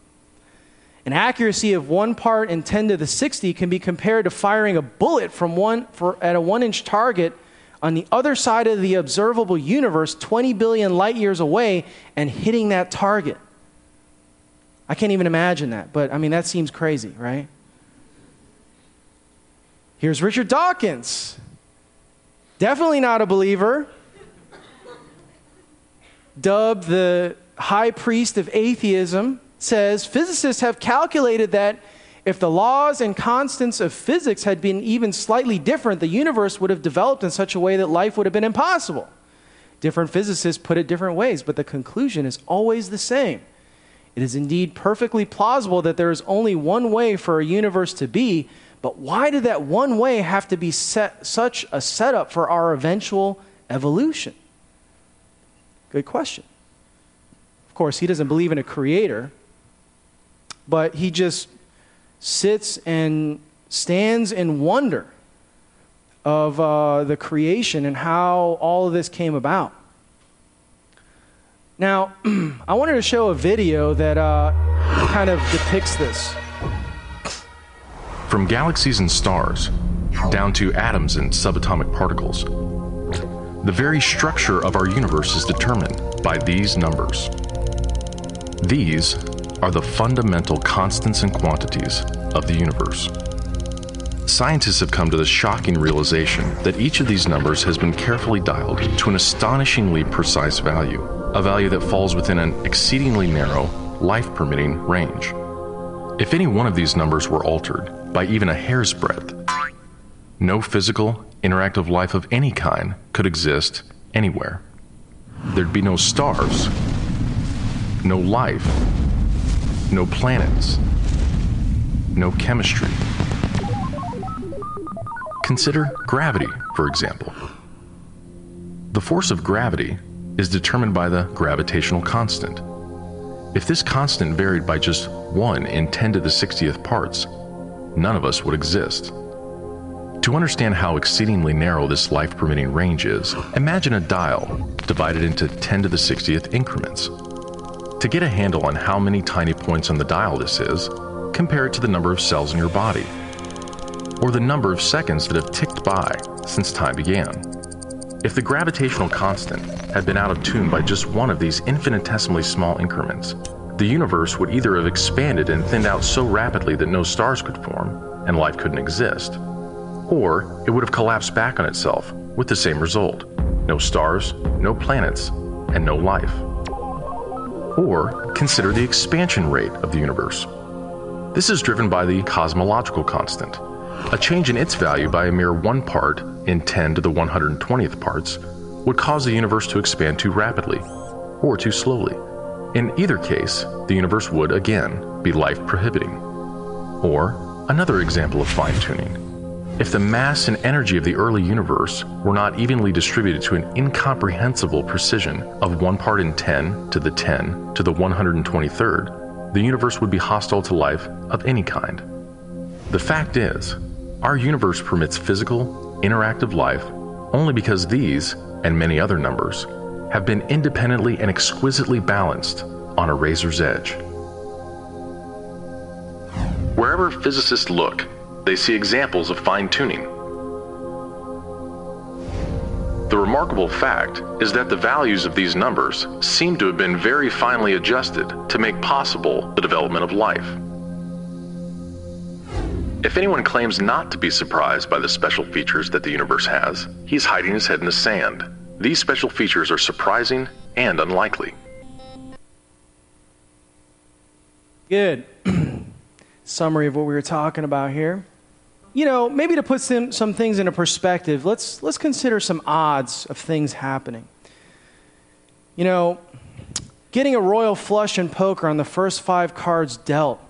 An 1.07 1.13
accuracy 1.13 1.75
of 1.75 1.89
one 1.89 2.15
part 2.15 2.51
in 2.51 2.63
10 2.63 2.89
to 2.89 2.97
the 2.97 3.07
60 3.07 3.53
can 3.53 3.69
be 3.69 3.79
compared 3.79 4.25
to 4.25 4.31
firing 4.31 4.77
a 4.77 4.83
bullet 4.83 5.33
from 5.33 5.55
one, 5.55 5.87
for, 5.89 6.23
at 6.23 6.35
a 6.35 6.41
one 6.41 6.63
inch 6.63 6.85
target 6.85 7.37
on 7.83 7.93
the 7.93 8.07
other 8.11 8.35
side 8.35 8.67
of 8.67 8.81
the 8.81 8.95
observable 8.95 9.59
universe, 9.59 10.15
20 10.15 10.55
billion 10.55 10.97
light 10.97 11.17
years 11.17 11.41
away, 11.41 11.85
and 12.17 12.31
hitting 12.31 12.71
that 12.71 12.91
target. 12.91 13.37
I 14.89 14.95
can't 14.95 15.13
even 15.13 15.27
imagine 15.27 15.71
that, 15.71 15.93
but 15.93 16.13
I 16.13 16.17
mean, 16.17 16.31
that 16.31 16.47
seems 16.47 16.71
crazy, 16.71 17.15
right? 17.19 17.49
Here's 20.05 20.23
Richard 20.23 20.49
Dawkins. 20.49 21.39
Definitely 22.59 23.01
not 23.01 23.23
a 23.23 23.27
believer. 23.27 23.87
Dubbed 26.39 26.89
the 26.89 27.37
high 27.57 27.91
priest 27.91 28.37
of 28.37 28.51
atheism, 28.53 29.41
says 29.59 30.05
physicists 30.05 30.61
have 30.61 30.79
calculated 30.79 31.53
that 31.53 31.81
if 32.27 32.39
the 32.39 32.51
laws 32.51 33.01
and 33.01 33.17
constants 33.17 33.81
of 33.81 33.95
physics 33.95 34.45
had 34.45 34.61
been 34.61 34.83
even 34.83 35.11
slightly 35.11 35.59
different, 35.59 36.01
the 36.01 36.07
universe 36.07 36.61
would 36.61 36.69
have 36.69 36.83
developed 36.83 37.25
in 37.25 37.31
such 37.31 37.55
a 37.55 37.59
way 37.59 37.79
that 37.79 37.87
life 37.87 38.19
would 38.19 38.27
have 38.27 38.33
been 38.35 38.45
impossible. 38.45 39.09
Different 39.81 40.11
physicists 40.11 40.63
put 40.63 40.77
it 40.77 40.87
different 40.87 41.17
ways, 41.17 41.43
but 41.43 41.57
the 41.57 41.65
conclusion 41.65 42.27
is 42.27 42.41
always 42.47 42.91
the 42.91 42.99
same. 42.99 43.41
It 44.15 44.23
is 44.23 44.35
indeed 44.35 44.75
perfectly 44.75 45.25
plausible 45.25 45.81
that 45.81 45.97
there 45.97 46.11
is 46.11 46.21
only 46.27 46.55
one 46.55 46.91
way 46.91 47.17
for 47.17 47.41
a 47.41 47.45
universe 47.45 47.95
to 47.95 48.07
be, 48.07 48.51
but 48.85 48.99
why 48.99 49.31
did 49.31 49.45
that 49.45 49.63
one 49.63 49.97
way 49.97 50.19
have 50.19 50.47
to 50.49 50.59
be 50.59 50.71
set, 50.71 51.27
such 51.27 51.65
a 51.73 51.81
setup 51.81 52.31
for 52.31 52.51
our 52.51 52.75
eventual 52.75 53.41
evolution? 53.71 54.35
Good 55.89 56.05
question. 56.05 56.45
Of 57.71 57.75
course, 57.75 58.01
he 58.01 58.07
doesn't 58.07 58.29
believe 58.29 58.53
in 58.53 58.59
a 58.59 58.63
creator, 58.63 59.31
but 60.69 60.97
he 60.97 61.11
just 61.11 61.49
sits 62.21 62.77
and 62.85 63.41
stands 63.71 64.33
in 64.33 64.61
wonder 64.61 65.07
of 66.23 66.61
uh, 66.61 67.05
the 67.05 67.17
creation 67.17 67.87
and 67.87 67.97
how 67.97 68.59
all 68.61 68.87
of 68.87 68.93
this 68.93 69.09
came 69.09 69.35
about. 69.35 69.73
Now, 71.79 72.13
I 72.69 72.75
wanted 72.75 72.97
to 72.97 73.03
show 73.03 73.31
a 73.31 73.35
video 73.35 73.95
that 73.95 74.19
uh, 74.19 74.53
kind 75.09 75.31
of 75.31 75.41
depicts 75.51 75.97
this. 75.97 76.35
From 78.35 78.47
galaxies 78.47 78.99
and 78.99 79.09
stars, 79.09 79.71
down 80.31 80.53
to 80.55 80.73
atoms 80.75 81.15
and 81.15 81.31
subatomic 81.31 81.95
particles, 81.95 82.43
the 83.65 83.71
very 83.73 84.01
structure 84.01 84.61
of 84.65 84.75
our 84.75 84.89
universe 84.89 85.37
is 85.37 85.45
determined 85.45 86.21
by 86.21 86.39
these 86.39 86.77
numbers. 86.77 87.31
These 88.65 89.15
are 89.63 89.71
the 89.71 89.81
fundamental 89.81 90.57
constants 90.57 91.23
and 91.23 91.33
quantities 91.33 92.01
of 92.35 92.49
the 92.49 92.55
universe. 92.55 93.09
Scientists 94.27 94.81
have 94.81 94.91
come 94.91 95.13
to 95.13 95.17
the 95.17 95.25
shocking 95.25 95.79
realization 95.79 96.53
that 96.65 96.81
each 96.81 96.99
of 96.99 97.07
these 97.07 97.29
numbers 97.29 97.63
has 97.63 97.79
been 97.79 97.93
carefully 97.93 98.41
dialed 98.41 98.83
to 98.99 99.11
an 99.11 99.15
astonishingly 99.15 100.03
precise 100.03 100.59
value, 100.59 101.01
a 101.35 101.41
value 101.41 101.69
that 101.69 101.85
falls 101.85 102.17
within 102.17 102.41
an 102.41 102.67
exceedingly 102.67 103.29
narrow, 103.29 103.67
life 104.01 104.35
permitting 104.35 104.77
range. 104.89 105.33
If 106.21 106.35
any 106.35 106.49
one 106.49 106.67
of 106.67 106.75
these 106.75 106.97
numbers 106.97 107.29
were 107.29 107.45
altered 107.45 108.01
by 108.15 108.25
even 108.27 108.49
a 108.49 108.55
hair's 108.55 108.95
breadth, 108.95 109.35
no 110.39 110.61
physical, 110.63 111.27
interactive 111.43 111.89
life 111.89 112.15
of 112.15 112.29
any 112.31 112.53
kind 112.53 112.95
could 113.13 113.27
exist 113.27 113.83
anywhere. 114.15 114.63
There'd 115.47 115.73
be 115.73 115.83
no 115.83 115.97
stars, 115.97 116.69
no 118.05 118.19
life, 118.19 118.65
no 119.93 120.07
planets, 120.07 120.79
no 122.11 122.31
chemistry. 122.31 122.89
Consider 125.43 125.91
gravity, 126.07 126.47
for 126.77 126.87
example. 126.87 127.35
The 128.93 129.01
force 129.01 129.33
of 129.33 129.43
gravity 129.43 129.99
is 130.39 130.49
determined 130.49 130.95
by 130.95 131.09
the 131.09 131.25
gravitational 131.35 132.01
constant. 132.01 132.61
If 133.57 133.67
this 133.67 133.83
constant 133.83 134.37
varied 134.37 134.67
by 134.67 134.79
just 134.79 135.11
1 135.11 135.67
in 135.67 135.91
10 135.91 136.13
to 136.13 136.21
the 136.21 136.29
60th 136.29 136.83
parts, 136.85 137.27
none 137.97 138.17
of 138.17 138.25
us 138.25 138.45
would 138.45 138.55
exist. 138.55 139.13
To 140.23 140.35
understand 140.35 140.75
how 140.75 140.97
exceedingly 140.97 141.53
narrow 141.53 141.87
this 141.87 142.11
life 142.11 142.37
permitting 142.37 142.73
range 142.73 143.05
is, 143.05 143.35
imagine 143.57 143.93
a 143.93 144.01
dial 144.01 144.71
divided 144.87 145.23
into 145.23 145.49
10 145.49 145.83
to 145.83 145.89
the 145.89 145.97
60th 145.97 146.55
increments. 146.55 147.09
To 148.01 148.09
get 148.09 148.23
a 148.23 148.29
handle 148.29 148.67
on 148.67 148.75
how 148.75 148.99
many 148.99 149.21
tiny 149.21 149.53
points 149.53 149.91
on 149.91 149.99
the 149.99 150.05
dial 150.05 150.39
this 150.39 150.61
is, 150.61 150.89
compare 151.35 151.67
it 151.67 151.73
to 151.75 151.81
the 151.81 151.89
number 151.89 152.11
of 152.11 152.21
cells 152.21 152.53
in 152.53 152.59
your 152.59 152.71
body, 152.71 153.07
or 154.23 154.31
the 154.31 154.41
number 154.41 154.73
of 154.73 154.81
seconds 154.81 155.29
that 155.29 155.37
have 155.37 155.51
ticked 155.51 155.85
by 155.85 156.17
since 156.47 156.73
time 156.73 156.97
began. 156.97 157.31
If 158.25 158.35
the 158.35 158.41
gravitational 158.41 159.11
constant 159.11 159.63
had 159.91 160.07
been 160.07 160.17
out 160.17 160.31
of 160.31 160.43
tune 160.43 160.71
by 160.71 160.81
just 160.81 161.07
one 161.07 161.29
of 161.29 161.39
these 161.39 161.61
infinitesimally 161.67 162.43
small 162.43 162.79
increments, 162.79 163.35
the 163.77 163.87
universe 163.87 164.39
would 164.39 164.55
either 164.55 164.77
have 164.77 164.87
expanded 164.87 165.51
and 165.51 165.65
thinned 165.65 165.87
out 165.87 166.05
so 166.05 166.25
rapidly 166.25 166.77
that 166.77 166.87
no 166.87 167.03
stars 167.03 167.43
could 167.43 167.63
form 167.65 168.25
and 168.27 168.37
life 168.37 168.57
couldn't 168.57 168.79
exist 168.79 169.39
or 170.09 170.63
it 170.67 170.71
would 170.71 170.83
have 170.83 170.93
collapsed 170.93 171.35
back 171.35 171.59
on 171.59 171.67
itself 171.67 172.13
with 172.37 172.49
the 172.49 172.57
same 172.57 172.79
result 172.79 173.25
no 173.67 173.79
stars, 173.79 174.35
no 174.61 174.75
planets, 174.75 175.31
and 175.73 175.83
no 175.87 175.97
life. 175.97 176.31
Or 177.79 178.33
consider 178.35 178.73
the 178.73 178.85
expansion 178.85 179.51
rate 179.51 179.73
of 179.73 179.91
the 179.91 179.99
universe. 179.99 180.47
This 181.35 181.49
is 181.49 181.63
driven 181.63 181.89
by 181.89 182.05
the 182.05 182.23
cosmological 182.25 183.05
constant. 183.05 183.57
A 184.13 184.19
change 184.21 184.51
in 184.51 184.59
its 184.59 184.75
value 184.75 185.09
by 185.09 185.29
a 185.29 185.33
mere 185.33 185.55
one 185.55 185.81
part 185.81 186.21
in 186.47 186.61
10 186.61 186.97
to 186.97 187.01
the 187.01 187.11
120th 187.11 187.99
parts 188.01 188.39
would 188.85 188.99
cause 188.99 189.25
the 189.25 189.33
universe 189.33 189.67
to 189.69 189.79
expand 189.79 190.19
too 190.19 190.31
rapidly 190.31 190.81
or 191.41 191.57
too 191.57 191.73
slowly. 191.73 192.15
In 192.75 192.93
either 192.99 193.19
case, 193.19 193.65
the 193.87 193.95
universe 193.95 194.31
would, 194.31 194.53
again, 194.53 195.23
be 195.23 195.33
life 195.33 195.65
prohibiting. 195.67 196.17
Or 197.03 197.67
another 197.69 198.01
example 198.01 198.41
of 198.41 198.49
fine 198.49 198.79
tuning 198.81 199.25
if 199.81 199.91
the 199.91 199.99
mass 199.99 200.47
and 200.47 200.57
energy 200.59 200.97
of 200.97 201.03
the 201.03 201.17
early 201.17 201.43
universe 201.43 202.05
were 202.05 202.33
not 202.33 202.61
evenly 202.61 202.93
distributed 202.93 203.43
to 203.43 203.57
an 203.57 203.77
incomprehensible 203.77 204.85
precision 204.85 205.43
of 205.63 205.83
1 205.83 205.97
part 205.97 206.21
in 206.21 206.33
10 206.33 206.91
to 206.91 207.01
the 207.01 207.11
10 207.11 207.75
to 207.75 207.83
the 207.83 207.93
123rd, 207.93 209.53
the 209.53 209.61
universe 209.61 210.01
would 210.01 210.11
be 210.11 210.17
hostile 210.17 210.63
to 210.63 210.75
life 210.75 211.09
of 211.29 211.45
any 211.45 211.65
kind. 211.65 212.01
The 212.93 213.01
fact 213.01 213.37
is, 213.37 213.75
our 214.23 214.37
universe 214.37 214.81
permits 214.81 215.19
physical, 215.19 215.99
interactive 216.05 216.55
life 216.55 216.85
only 217.35 217.53
because 217.53 217.85
these, 217.85 218.35
and 218.63 218.79
many 218.79 219.01
other 219.01 219.19
numbers, 219.19 219.67
have 220.15 220.25
been 220.25 220.43
independently 220.43 221.19
and 221.19 221.29
exquisitely 221.29 221.99
balanced 221.99 222.63
on 222.97 223.11
a 223.11 223.15
razor's 223.15 223.61
edge. 223.61 223.97
Wherever 226.77 227.11
physicists 227.11 227.69
look, 227.69 228.07
they 228.45 228.55
see 228.55 228.75
examples 228.75 229.29
of 229.29 229.41
fine 229.41 229.69
tuning. 229.69 230.05
The 233.09 233.19
remarkable 233.19 233.69
fact 233.69 234.23
is 234.41 234.53
that 234.53 234.69
the 234.69 234.77
values 234.77 235.27
of 235.27 235.35
these 235.35 235.57
numbers 235.57 236.07
seem 236.21 236.57
to 236.59 236.67
have 236.67 236.77
been 236.77 236.97
very 236.97 237.29
finely 237.29 237.75
adjusted 237.75 238.33
to 238.51 238.59
make 238.59 238.81
possible 238.81 239.53
the 239.55 239.63
development 239.63 240.05
of 240.05 240.13
life. 240.13 240.47
If 243.05 243.17
anyone 243.17 243.43
claims 243.43 243.81
not 243.81 244.13
to 244.13 244.19
be 244.19 244.31
surprised 244.31 244.89
by 244.89 245.01
the 245.01 245.09
special 245.09 245.45
features 245.45 245.91
that 245.91 246.05
the 246.05 246.13
universe 246.13 246.47
has, 246.47 246.87
he's 247.05 247.25
hiding 247.25 247.53
his 247.53 247.67
head 247.67 247.81
in 247.81 247.87
the 247.87 247.93
sand. 247.93 248.45
These 248.85 249.01
special 249.01 249.31
features 249.31 249.71
are 249.71 249.79
surprising 249.79 250.49
and 250.77 251.01
unlikely. 251.01 251.55
Good. 254.89 255.25
Summary 256.45 256.87
of 256.87 256.95
what 256.95 257.07
we 257.07 257.15
were 257.15 257.23
talking 257.23 257.65
about 257.65 257.91
here 257.91 258.25
you 258.95 259.05
know, 259.05 259.29
maybe 259.29 259.55
to 259.57 259.63
put 259.63 259.83
some, 259.83 260.11
some 260.13 260.33
things 260.33 260.61
into 260.61 260.73
perspective, 260.73 261.45
let's, 261.45 261.83
let's 261.83 261.99
consider 261.99 262.41
some 262.41 262.63
odds 262.65 263.27
of 263.27 263.37
things 263.37 263.75
happening. 263.75 264.27
You 265.75 265.85
know, 265.85 266.19
getting 267.11 267.35
a 267.35 267.41
royal 267.41 267.75
flush 267.75 268.21
in 268.21 268.29
poker 268.29 268.69
on 268.69 268.77
the 268.77 268.85
first 268.85 269.23
five 269.23 269.53
cards 269.53 269.97
dealt 269.97 270.41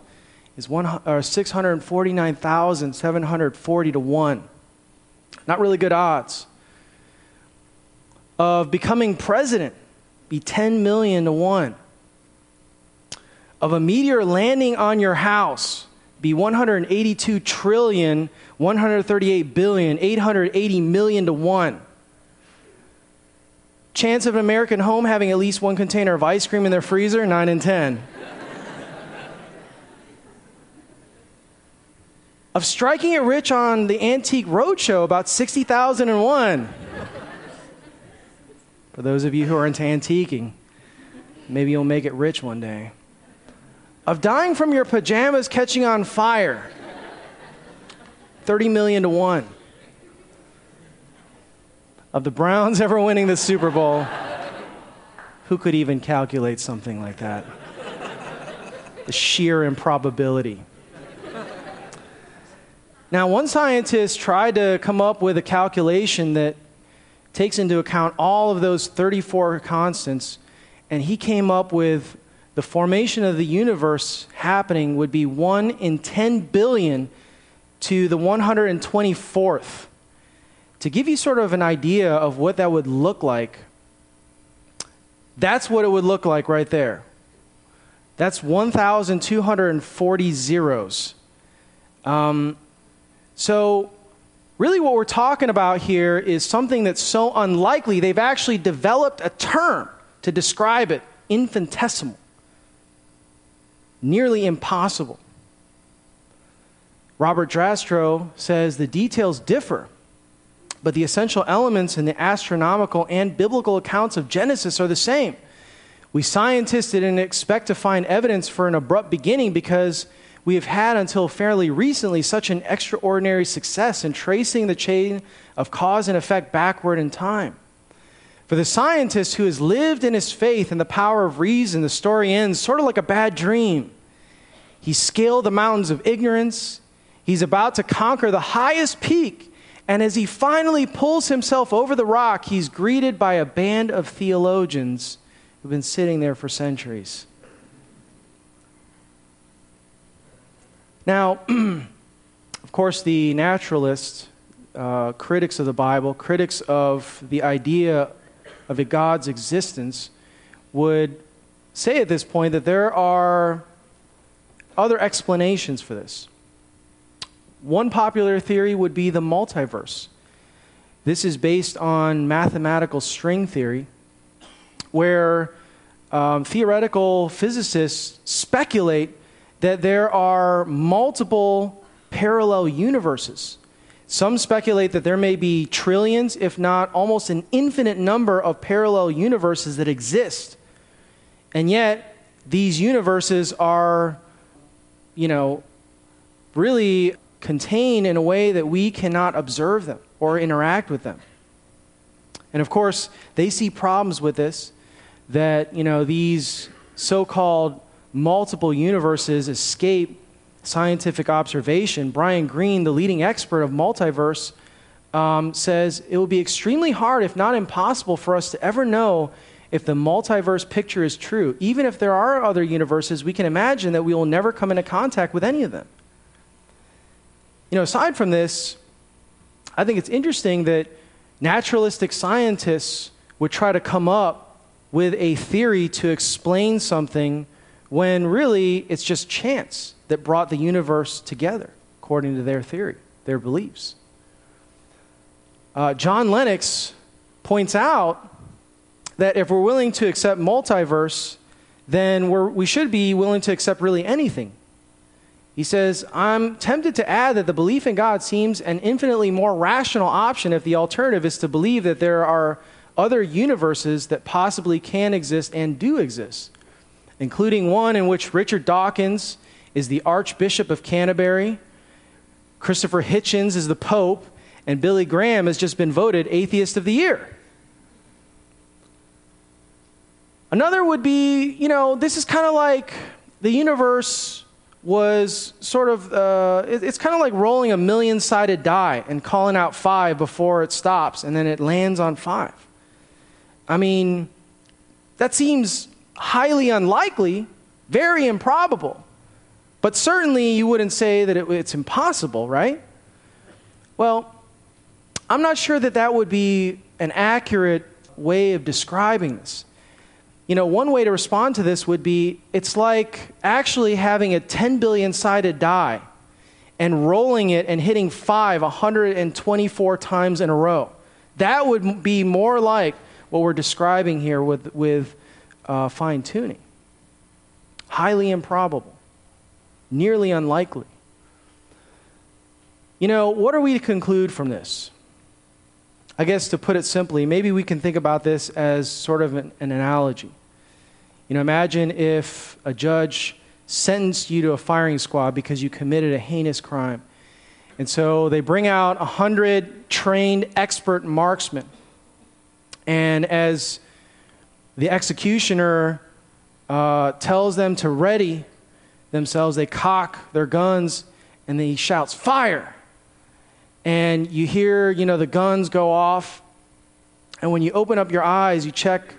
is 0.58 0.68
one, 0.68 0.84
or 0.86 1.00
uh, 1.06 1.22
649,740 1.22 3.92
to 3.92 3.98
1. 3.98 4.44
Not 5.46 5.58
really 5.58 5.78
good 5.78 5.92
odds. 5.92 6.46
Of 8.38 8.70
becoming 8.70 9.16
president, 9.16 9.74
be 10.28 10.40
10 10.40 10.82
million 10.82 11.24
to 11.26 11.32
1. 11.32 11.74
Of 13.60 13.72
a 13.72 13.80
meteor 13.80 14.24
landing 14.24 14.76
on 14.76 14.98
your 14.98 15.14
house, 15.14 15.86
be 16.20 16.34
182 16.34 17.40
trillion, 17.40 18.28
138 18.58 19.54
billion, 19.54 19.98
880 20.00 20.80
million 20.80 21.26
to 21.26 21.32
1. 21.32 21.80
Chance 23.94 24.26
of 24.26 24.34
an 24.34 24.40
American 24.40 24.80
home 24.80 25.04
having 25.04 25.30
at 25.30 25.38
least 25.38 25.62
one 25.62 25.76
container 25.76 26.14
of 26.14 26.22
ice 26.22 26.46
cream 26.46 26.64
in 26.64 26.72
their 26.72 26.82
freezer, 26.82 27.24
9 27.24 27.48
in 27.48 27.60
10. 27.60 28.02
of 32.54 32.64
striking 32.64 33.12
it 33.12 33.22
rich 33.22 33.52
on 33.52 33.86
the 33.86 34.00
Antique 34.00 34.46
Roadshow, 34.46 35.04
about 35.04 35.28
60,001. 35.28 36.68
For 38.94 39.02
those 39.02 39.24
of 39.24 39.34
you 39.34 39.46
who 39.46 39.56
are 39.56 39.66
into 39.66 39.82
antiquing, 39.82 40.52
maybe 41.48 41.72
you'll 41.72 41.82
make 41.82 42.04
it 42.04 42.14
rich 42.14 42.44
one 42.44 42.60
day. 42.60 42.92
Of 44.06 44.20
dying 44.20 44.54
from 44.54 44.72
your 44.72 44.84
pajamas 44.84 45.48
catching 45.48 45.84
on 45.84 46.04
fire. 46.04 46.70
30 48.44 48.68
million 48.68 49.02
to 49.02 49.08
1 49.08 49.48
of 52.12 52.22
the 52.22 52.30
browns 52.30 52.80
ever 52.82 53.00
winning 53.00 53.26
the 53.26 53.36
super 53.36 53.70
bowl 53.70 54.06
who 55.48 55.58
could 55.58 55.74
even 55.74 55.98
calculate 55.98 56.60
something 56.60 57.00
like 57.02 57.16
that? 57.16 57.44
The 59.06 59.12
sheer 59.12 59.64
improbability. 59.64 60.62
Now 63.10 63.26
one 63.26 63.48
scientist 63.48 64.20
tried 64.20 64.54
to 64.54 64.78
come 64.80 65.00
up 65.00 65.20
with 65.20 65.36
a 65.36 65.42
calculation 65.42 66.34
that 66.34 66.56
takes 67.34 67.58
into 67.58 67.78
account 67.78 68.14
all 68.18 68.50
of 68.50 68.62
those 68.62 68.86
34 68.86 69.60
constants 69.60 70.38
and 70.90 71.02
he 71.02 71.16
came 71.16 71.50
up 71.50 71.72
with 71.72 72.16
the 72.54 72.62
formation 72.62 73.24
of 73.24 73.36
the 73.36 73.44
universe 73.44 74.26
happening 74.34 74.96
would 74.96 75.10
be 75.10 75.26
1 75.26 75.70
in 75.70 75.98
10 75.98 76.40
billion 76.40 77.10
to 77.80 78.08
the 78.08 78.16
124th. 78.16 79.86
To 80.80 80.90
give 80.90 81.08
you 81.08 81.16
sort 81.16 81.38
of 81.38 81.52
an 81.52 81.62
idea 81.62 82.14
of 82.14 82.38
what 82.38 82.56
that 82.58 82.70
would 82.70 82.86
look 82.86 83.22
like, 83.22 83.58
that's 85.36 85.68
what 85.68 85.84
it 85.84 85.88
would 85.88 86.04
look 86.04 86.24
like 86.24 86.48
right 86.48 86.70
there. 86.70 87.02
That's 88.16 88.40
1,240 88.42 90.32
zeros. 90.32 91.14
Um, 92.04 92.56
so, 93.34 93.90
really, 94.58 94.80
what 94.80 94.94
we're 94.94 95.04
talking 95.04 95.50
about 95.50 95.82
here 95.82 96.18
is 96.18 96.44
something 96.44 96.84
that's 96.84 97.02
so 97.02 97.32
unlikely, 97.34 98.00
they've 98.00 98.18
actually 98.18 98.58
developed 98.58 99.20
a 99.22 99.30
term 99.30 99.88
to 100.22 100.32
describe 100.32 100.90
it 100.90 101.02
infinitesimal 101.28 102.18
nearly 104.04 104.44
impossible. 104.44 105.18
Robert 107.18 107.50
Jastrow 107.50 108.28
says 108.36 108.76
the 108.76 108.86
details 108.86 109.40
differ, 109.40 109.88
but 110.82 110.94
the 110.94 111.02
essential 111.02 111.44
elements 111.48 111.96
in 111.96 112.04
the 112.04 112.20
astronomical 112.20 113.06
and 113.08 113.36
biblical 113.36 113.76
accounts 113.78 114.16
of 114.16 114.28
Genesis 114.28 114.78
are 114.78 114.88
the 114.88 114.94
same. 114.94 115.36
We 116.12 116.22
scientists 116.22 116.92
didn't 116.92 117.18
expect 117.18 117.66
to 117.68 117.74
find 117.74 118.04
evidence 118.06 118.48
for 118.48 118.68
an 118.68 118.74
abrupt 118.74 119.10
beginning 119.10 119.52
because 119.52 120.06
we 120.44 120.56
have 120.56 120.66
had 120.66 120.96
until 120.96 121.28
fairly 121.28 121.70
recently 121.70 122.20
such 122.22 122.50
an 122.50 122.62
extraordinary 122.66 123.44
success 123.44 124.04
in 124.04 124.12
tracing 124.12 124.66
the 124.66 124.74
chain 124.74 125.22
of 125.56 125.70
cause 125.70 126.08
and 126.08 126.16
effect 126.16 126.52
backward 126.52 126.98
in 126.98 127.10
time. 127.10 127.56
For 128.46 128.56
the 128.56 128.64
scientist 128.64 129.36
who 129.36 129.46
has 129.46 129.60
lived 129.60 130.04
in 130.04 130.12
his 130.12 130.30
faith 130.30 130.70
and 130.70 130.80
the 130.80 130.84
power 130.84 131.24
of 131.24 131.38
reason, 131.38 131.80
the 131.80 131.88
story 131.88 132.32
ends 132.32 132.60
sort 132.60 132.78
of 132.78 132.84
like 132.84 132.98
a 132.98 133.02
bad 133.02 133.34
dream. 133.34 133.90
He 134.80 134.92
scaled 134.92 135.46
the 135.46 135.50
mountains 135.50 135.90
of 135.90 136.06
ignorance. 136.06 136.82
He's 137.24 137.40
about 137.40 137.74
to 137.76 137.82
conquer 137.82 138.30
the 138.30 138.40
highest 138.40 139.00
peak. 139.00 139.50
And 139.88 140.02
as 140.02 140.14
he 140.14 140.26
finally 140.26 140.84
pulls 140.84 141.28
himself 141.28 141.72
over 141.72 141.96
the 141.96 142.04
rock, 142.04 142.44
he's 142.46 142.68
greeted 142.68 143.18
by 143.18 143.34
a 143.34 143.46
band 143.46 143.90
of 143.90 144.08
theologians 144.08 145.16
who've 145.62 145.70
been 145.70 145.82
sitting 145.82 146.20
there 146.20 146.34
for 146.34 146.48
centuries. 146.48 147.26
Now, 151.06 151.40
of 151.48 152.72
course, 152.72 153.02
the 153.02 153.34
naturalists, 153.34 154.28
uh, 154.74 155.12
critics 155.12 155.58
of 155.58 155.66
the 155.66 155.72
Bible, 155.72 156.14
critics 156.14 156.62
of 156.62 157.22
the 157.28 157.42
idea 157.42 158.08
of 158.68 158.78
a 158.78 158.84
God's 158.84 159.28
existence, 159.28 160.10
would 160.72 161.20
say 161.74 162.00
at 162.00 162.08
this 162.08 162.24
point 162.24 162.52
that 162.52 162.64
there 162.64 162.92
are 162.92 163.64
other 164.78 164.98
explanations 164.98 165.82
for 165.82 165.94
this. 165.94 166.28
One 167.60 167.90
popular 167.90 168.40
theory 168.40 168.74
would 168.74 168.94
be 168.94 169.10
the 169.10 169.20
multiverse. 169.20 170.08
This 171.04 171.24
is 171.24 171.36
based 171.36 171.76
on 171.76 172.26
mathematical 172.26 173.00
string 173.00 173.46
theory, 173.46 173.86
where 174.90 175.50
um, 176.10 176.44
theoretical 176.44 177.28
physicists 177.28 178.18
speculate 178.24 179.10
that 179.64 179.80
there 179.80 180.12
are 180.12 180.66
multiple 180.66 181.82
parallel 182.10 182.68
universes. 182.68 183.56
Some 184.06 184.36
speculate 184.36 184.92
that 184.92 185.04
there 185.04 185.16
may 185.16 185.36
be 185.36 185.64
trillions, 185.64 186.36
if 186.36 186.58
not 186.58 186.92
almost 186.92 187.30
an 187.30 187.46
infinite 187.50 187.96
number 187.96 188.38
of 188.38 188.60
parallel 188.60 189.10
universes 189.10 189.78
that 189.78 189.88
exist. 189.88 190.58
And 191.54 191.70
yet, 191.70 192.14
these 192.46 192.78
universes 192.78 193.54
are, 193.54 194.18
you 195.14 195.28
know, 195.28 195.62
really 196.54 197.14
contained 197.40 198.06
in 198.06 198.18
a 198.18 198.22
way 198.22 198.52
that 198.52 198.68
we 198.68 198.90
cannot 198.90 199.34
observe 199.34 199.86
them 199.86 199.98
or 200.20 200.38
interact 200.38 200.90
with 200.90 201.04
them. 201.04 201.20
And 202.52 202.60
of 202.60 202.68
course, 202.68 203.08
they 203.34 203.48
see 203.48 203.70
problems 203.70 204.20
with 204.20 204.36
this 204.36 204.72
that, 205.30 205.74
you 205.74 205.84
know, 205.84 206.04
these 206.04 206.68
so 206.96 207.24
called 207.24 207.80
multiple 208.14 208.72
universes 208.72 209.48
escape 209.48 210.20
scientific 210.62 211.28
observation. 211.28 212.10
Brian 212.10 212.46
Greene, 212.46 212.84
the 212.84 212.92
leading 212.92 213.22
expert 213.22 213.62
of 213.62 213.70
multiverse, 213.70 214.52
um, 215.12 215.52
says 215.52 216.02
it 216.08 216.16
will 216.16 216.26
be 216.26 216.40
extremely 216.40 216.92
hard, 216.92 217.22
if 217.22 217.36
not 217.36 217.54
impossible, 217.54 218.16
for 218.16 218.36
us 218.36 218.50
to 218.52 218.62
ever 218.62 218.84
know 218.84 219.30
if 219.70 219.84
the 219.84 219.94
multiverse 219.94 220.68
picture 220.68 221.04
is 221.04 221.16
true. 221.16 221.56
Even 221.58 221.84
if 221.84 221.98
there 221.98 222.14
are 222.14 222.42
other 222.42 222.62
universes, 222.62 223.24
we 223.24 223.32
can 223.32 223.46
imagine 223.46 223.92
that 223.92 224.04
we 224.04 224.14
will 224.14 224.24
never 224.24 224.52
come 224.52 224.70
into 224.70 224.82
contact 224.82 225.34
with 225.34 225.44
any 225.44 225.64
of 225.64 225.72
them. 225.72 225.86
You 227.70 227.76
know, 227.76 227.82
aside 227.82 228.16
from 228.16 228.30
this, 228.30 228.76
I 229.76 229.84
think 229.84 229.98
it's 229.98 230.08
interesting 230.08 230.64
that 230.64 230.86
naturalistic 231.40 232.12
scientists 232.12 233.10
would 233.40 233.50
try 233.50 233.72
to 233.72 233.80
come 233.80 234.08
up 234.08 234.60
with 234.92 235.14
a 235.18 235.34
theory 235.34 235.88
to 235.88 236.08
explain 236.10 236.78
something 236.78 237.46
when 237.94 238.26
really 238.26 238.86
it's 238.88 239.04
just 239.04 239.28
chance 239.28 239.94
that 240.08 240.24
brought 240.24 240.50
the 240.50 240.56
universe 240.56 241.20
together, 241.20 241.70
according 242.00 242.34
to 242.34 242.42
their 242.42 242.62
theory, 242.62 242.96
their 243.24 243.38
beliefs. 243.38 243.94
Uh, 245.76 245.94
John 245.94 246.30
Lennox 246.30 246.92
points 247.44 247.74
out 247.74 248.36
that 249.16 249.36
if 249.36 249.48
we're 249.48 249.60
willing 249.60 249.92
to 249.92 250.08
accept 250.08 250.40
multiverse, 250.40 251.36
then 251.86 252.30
we 252.54 252.66
should 252.66 252.90
be 252.90 253.14
willing 253.14 253.40
to 253.42 253.52
accept 253.52 253.80
really 253.80 254.04
anything 254.04 254.52
he 255.54 255.62
says, 255.62 256.04
I'm 256.12 256.56
tempted 256.56 256.96
to 256.96 257.08
add 257.08 257.36
that 257.36 257.46
the 257.46 257.52
belief 257.52 257.86
in 257.86 257.94
God 257.94 258.22
seems 258.22 258.60
an 258.60 258.80
infinitely 258.80 259.30
more 259.30 259.54
rational 259.54 260.08
option 260.08 260.52
if 260.52 260.64
the 260.64 260.74
alternative 260.74 261.24
is 261.24 261.38
to 261.38 261.48
believe 261.48 261.84
that 261.84 262.00
there 262.00 262.26
are 262.26 262.58
other 262.98 263.22
universes 263.22 264.08
that 264.08 264.24
possibly 264.24 264.80
can 264.80 265.14
exist 265.14 265.54
and 265.54 265.78
do 265.78 265.98
exist, 265.98 266.50
including 267.18 267.70
one 267.70 267.96
in 267.96 268.06
which 268.06 268.34
Richard 268.34 268.64
Dawkins 268.64 269.38
is 269.74 269.88
the 269.88 270.02
Archbishop 270.02 270.70
of 270.70 270.82
Canterbury, 270.82 271.58
Christopher 272.60 273.02
Hitchens 273.02 273.56
is 273.56 273.68
the 273.68 273.76
Pope, 273.76 274.26
and 274.66 274.80
Billy 274.80 275.04
Graham 275.04 275.46
has 275.46 275.58
just 275.58 275.76
been 275.76 275.92
voted 275.92 276.26
Atheist 276.30 276.76
of 276.76 276.84
the 276.84 276.92
Year. 276.92 277.28
Another 280.50 280.84
would 280.84 281.02
be, 281.02 281.50
you 281.50 281.68
know, 281.68 281.96
this 281.96 282.16
is 282.16 282.24
kind 282.24 282.46
of 282.46 282.54
like 282.54 282.94
the 283.42 283.50
universe 283.50 284.44
was 284.82 285.52
sort 285.60 285.88
of, 285.88 286.12
uh, 286.12 286.64
it, 286.68 286.82
it's 286.82 286.98
kind 286.98 287.14
of 287.14 287.20
like 287.20 287.32
rolling 287.32 287.72
a 287.72 287.76
million 287.76 288.20
sided 288.20 288.62
die 288.62 289.04
and 289.08 289.24
calling 289.24 289.56
out 289.56 289.74
five 289.74 290.16
before 290.16 290.62
it 290.62 290.72
stops 290.72 291.24
and 291.24 291.34
then 291.34 291.46
it 291.46 291.58
lands 291.58 291.98
on 291.98 292.16
five. 292.16 292.54
I 293.68 293.78
mean, 293.78 294.28
that 295.16 295.34
seems 295.34 295.88
highly 296.16 296.70
unlikely, 296.70 297.46
very 297.88 298.26
improbable. 298.26 299.04
But 299.80 299.96
certainly 299.96 300.52
you 300.52 300.66
wouldn't 300.66 300.92
say 300.92 301.24
that 301.24 301.36
it, 301.36 301.50
it's 301.50 301.74
impossible, 301.74 302.48
right? 302.48 302.80
Well, 303.96 304.34
I'm 305.28 305.42
not 305.42 305.58
sure 305.58 305.78
that 305.78 305.94
that 305.94 306.14
would 306.14 306.28
be 306.28 306.80
an 306.98 307.12
accurate 307.12 307.84
way 308.16 308.54
of 308.54 308.64
describing 308.64 309.38
this. 309.38 309.64
You 310.46 310.54
know, 310.54 310.66
one 310.66 310.90
way 310.90 311.04
to 311.04 311.10
respond 311.10 311.54
to 311.56 311.62
this 311.62 311.86
would 311.86 312.02
be 312.02 312.40
it's 312.52 312.76
like 312.76 313.28
actually 313.42 313.94
having 313.94 314.34
a 314.34 314.40
10 314.40 314.78
billion 314.78 315.12
sided 315.12 315.58
die 315.58 316.02
and 316.78 317.08
rolling 317.08 317.50
it 317.50 317.66
and 317.66 317.80
hitting 317.80 318.10
five 318.10 318.62
124 318.62 319.96
times 319.98 320.40
in 320.40 320.50
a 320.50 320.54
row. 320.54 320.90
That 321.38 321.66
would 321.66 322.02
be 322.02 322.24
more 322.24 322.60
like 322.60 322.94
what 323.30 323.40
we're 323.40 323.52
describing 323.52 324.20
here 324.20 324.42
with, 324.42 324.74
with 324.74 325.14
uh, 325.66 325.88
fine 325.88 326.22
tuning. 326.22 326.58
Highly 327.88 328.30
improbable, 328.30 328.94
nearly 329.90 330.30
unlikely. 330.30 330.86
You 332.98 333.08
know, 333.08 333.30
what 333.30 333.54
are 333.54 333.60
we 333.60 333.74
to 333.74 333.78
conclude 333.78 334.32
from 334.32 334.48
this? 334.48 334.90
I 336.18 336.24
guess 336.24 336.48
to 336.48 336.58
put 336.58 336.76
it 336.76 336.84
simply, 336.84 337.26
maybe 337.26 337.50
we 337.50 337.64
can 337.64 337.80
think 337.80 337.96
about 337.96 338.22
this 338.22 338.48
as 338.50 338.88
sort 338.88 339.20
of 339.20 339.34
an, 339.34 339.52
an 339.60 339.72
analogy. 339.72 340.30
You 341.28 341.34
know, 341.34 341.40
imagine 341.40 341.90
if 341.90 342.56
a 342.64 342.72
judge 342.72 343.36
sentenced 343.66 344.30
you 344.30 344.42
to 344.42 344.52
a 344.52 344.56
firing 344.56 344.98
squad 344.98 345.34
because 345.34 345.62
you 345.62 345.70
committed 345.70 346.12
a 346.12 346.18
heinous 346.18 346.60
crime. 346.60 347.02
And 347.78 347.88
so 347.88 348.28
they 348.28 348.40
bring 348.40 348.66
out 348.66 349.00
a 349.00 349.04
hundred 349.04 349.88
trained 349.90 350.46
expert 350.54 351.04
marksmen. 351.04 351.64
And 352.86 353.24
as 353.24 353.80
the 354.76 354.90
executioner 354.90 356.00
uh, 356.68 357.12
tells 357.12 357.56
them 357.56 357.76
to 357.76 357.88
ready 357.88 358.44
themselves, 359.10 359.56
they 359.56 359.66
cock 359.66 360.32
their 360.32 360.46
guns 360.46 361.04
and 361.46 361.60
he 361.60 361.76
shouts, 361.76 362.14
Fire! 362.14 362.74
and 363.84 364.30
you 364.30 364.46
hear, 364.46 364.90
you 364.90 365.04
know, 365.04 365.16
the 365.16 365.26
guns 365.26 365.68
go 365.68 365.90
off. 365.90 366.40
And 367.42 367.52
when 367.52 367.62
you 367.62 367.70
open 367.72 367.98
up 367.98 368.10
your 368.10 368.22
eyes, 368.22 368.64
you 368.64 368.72
check 368.72 369.14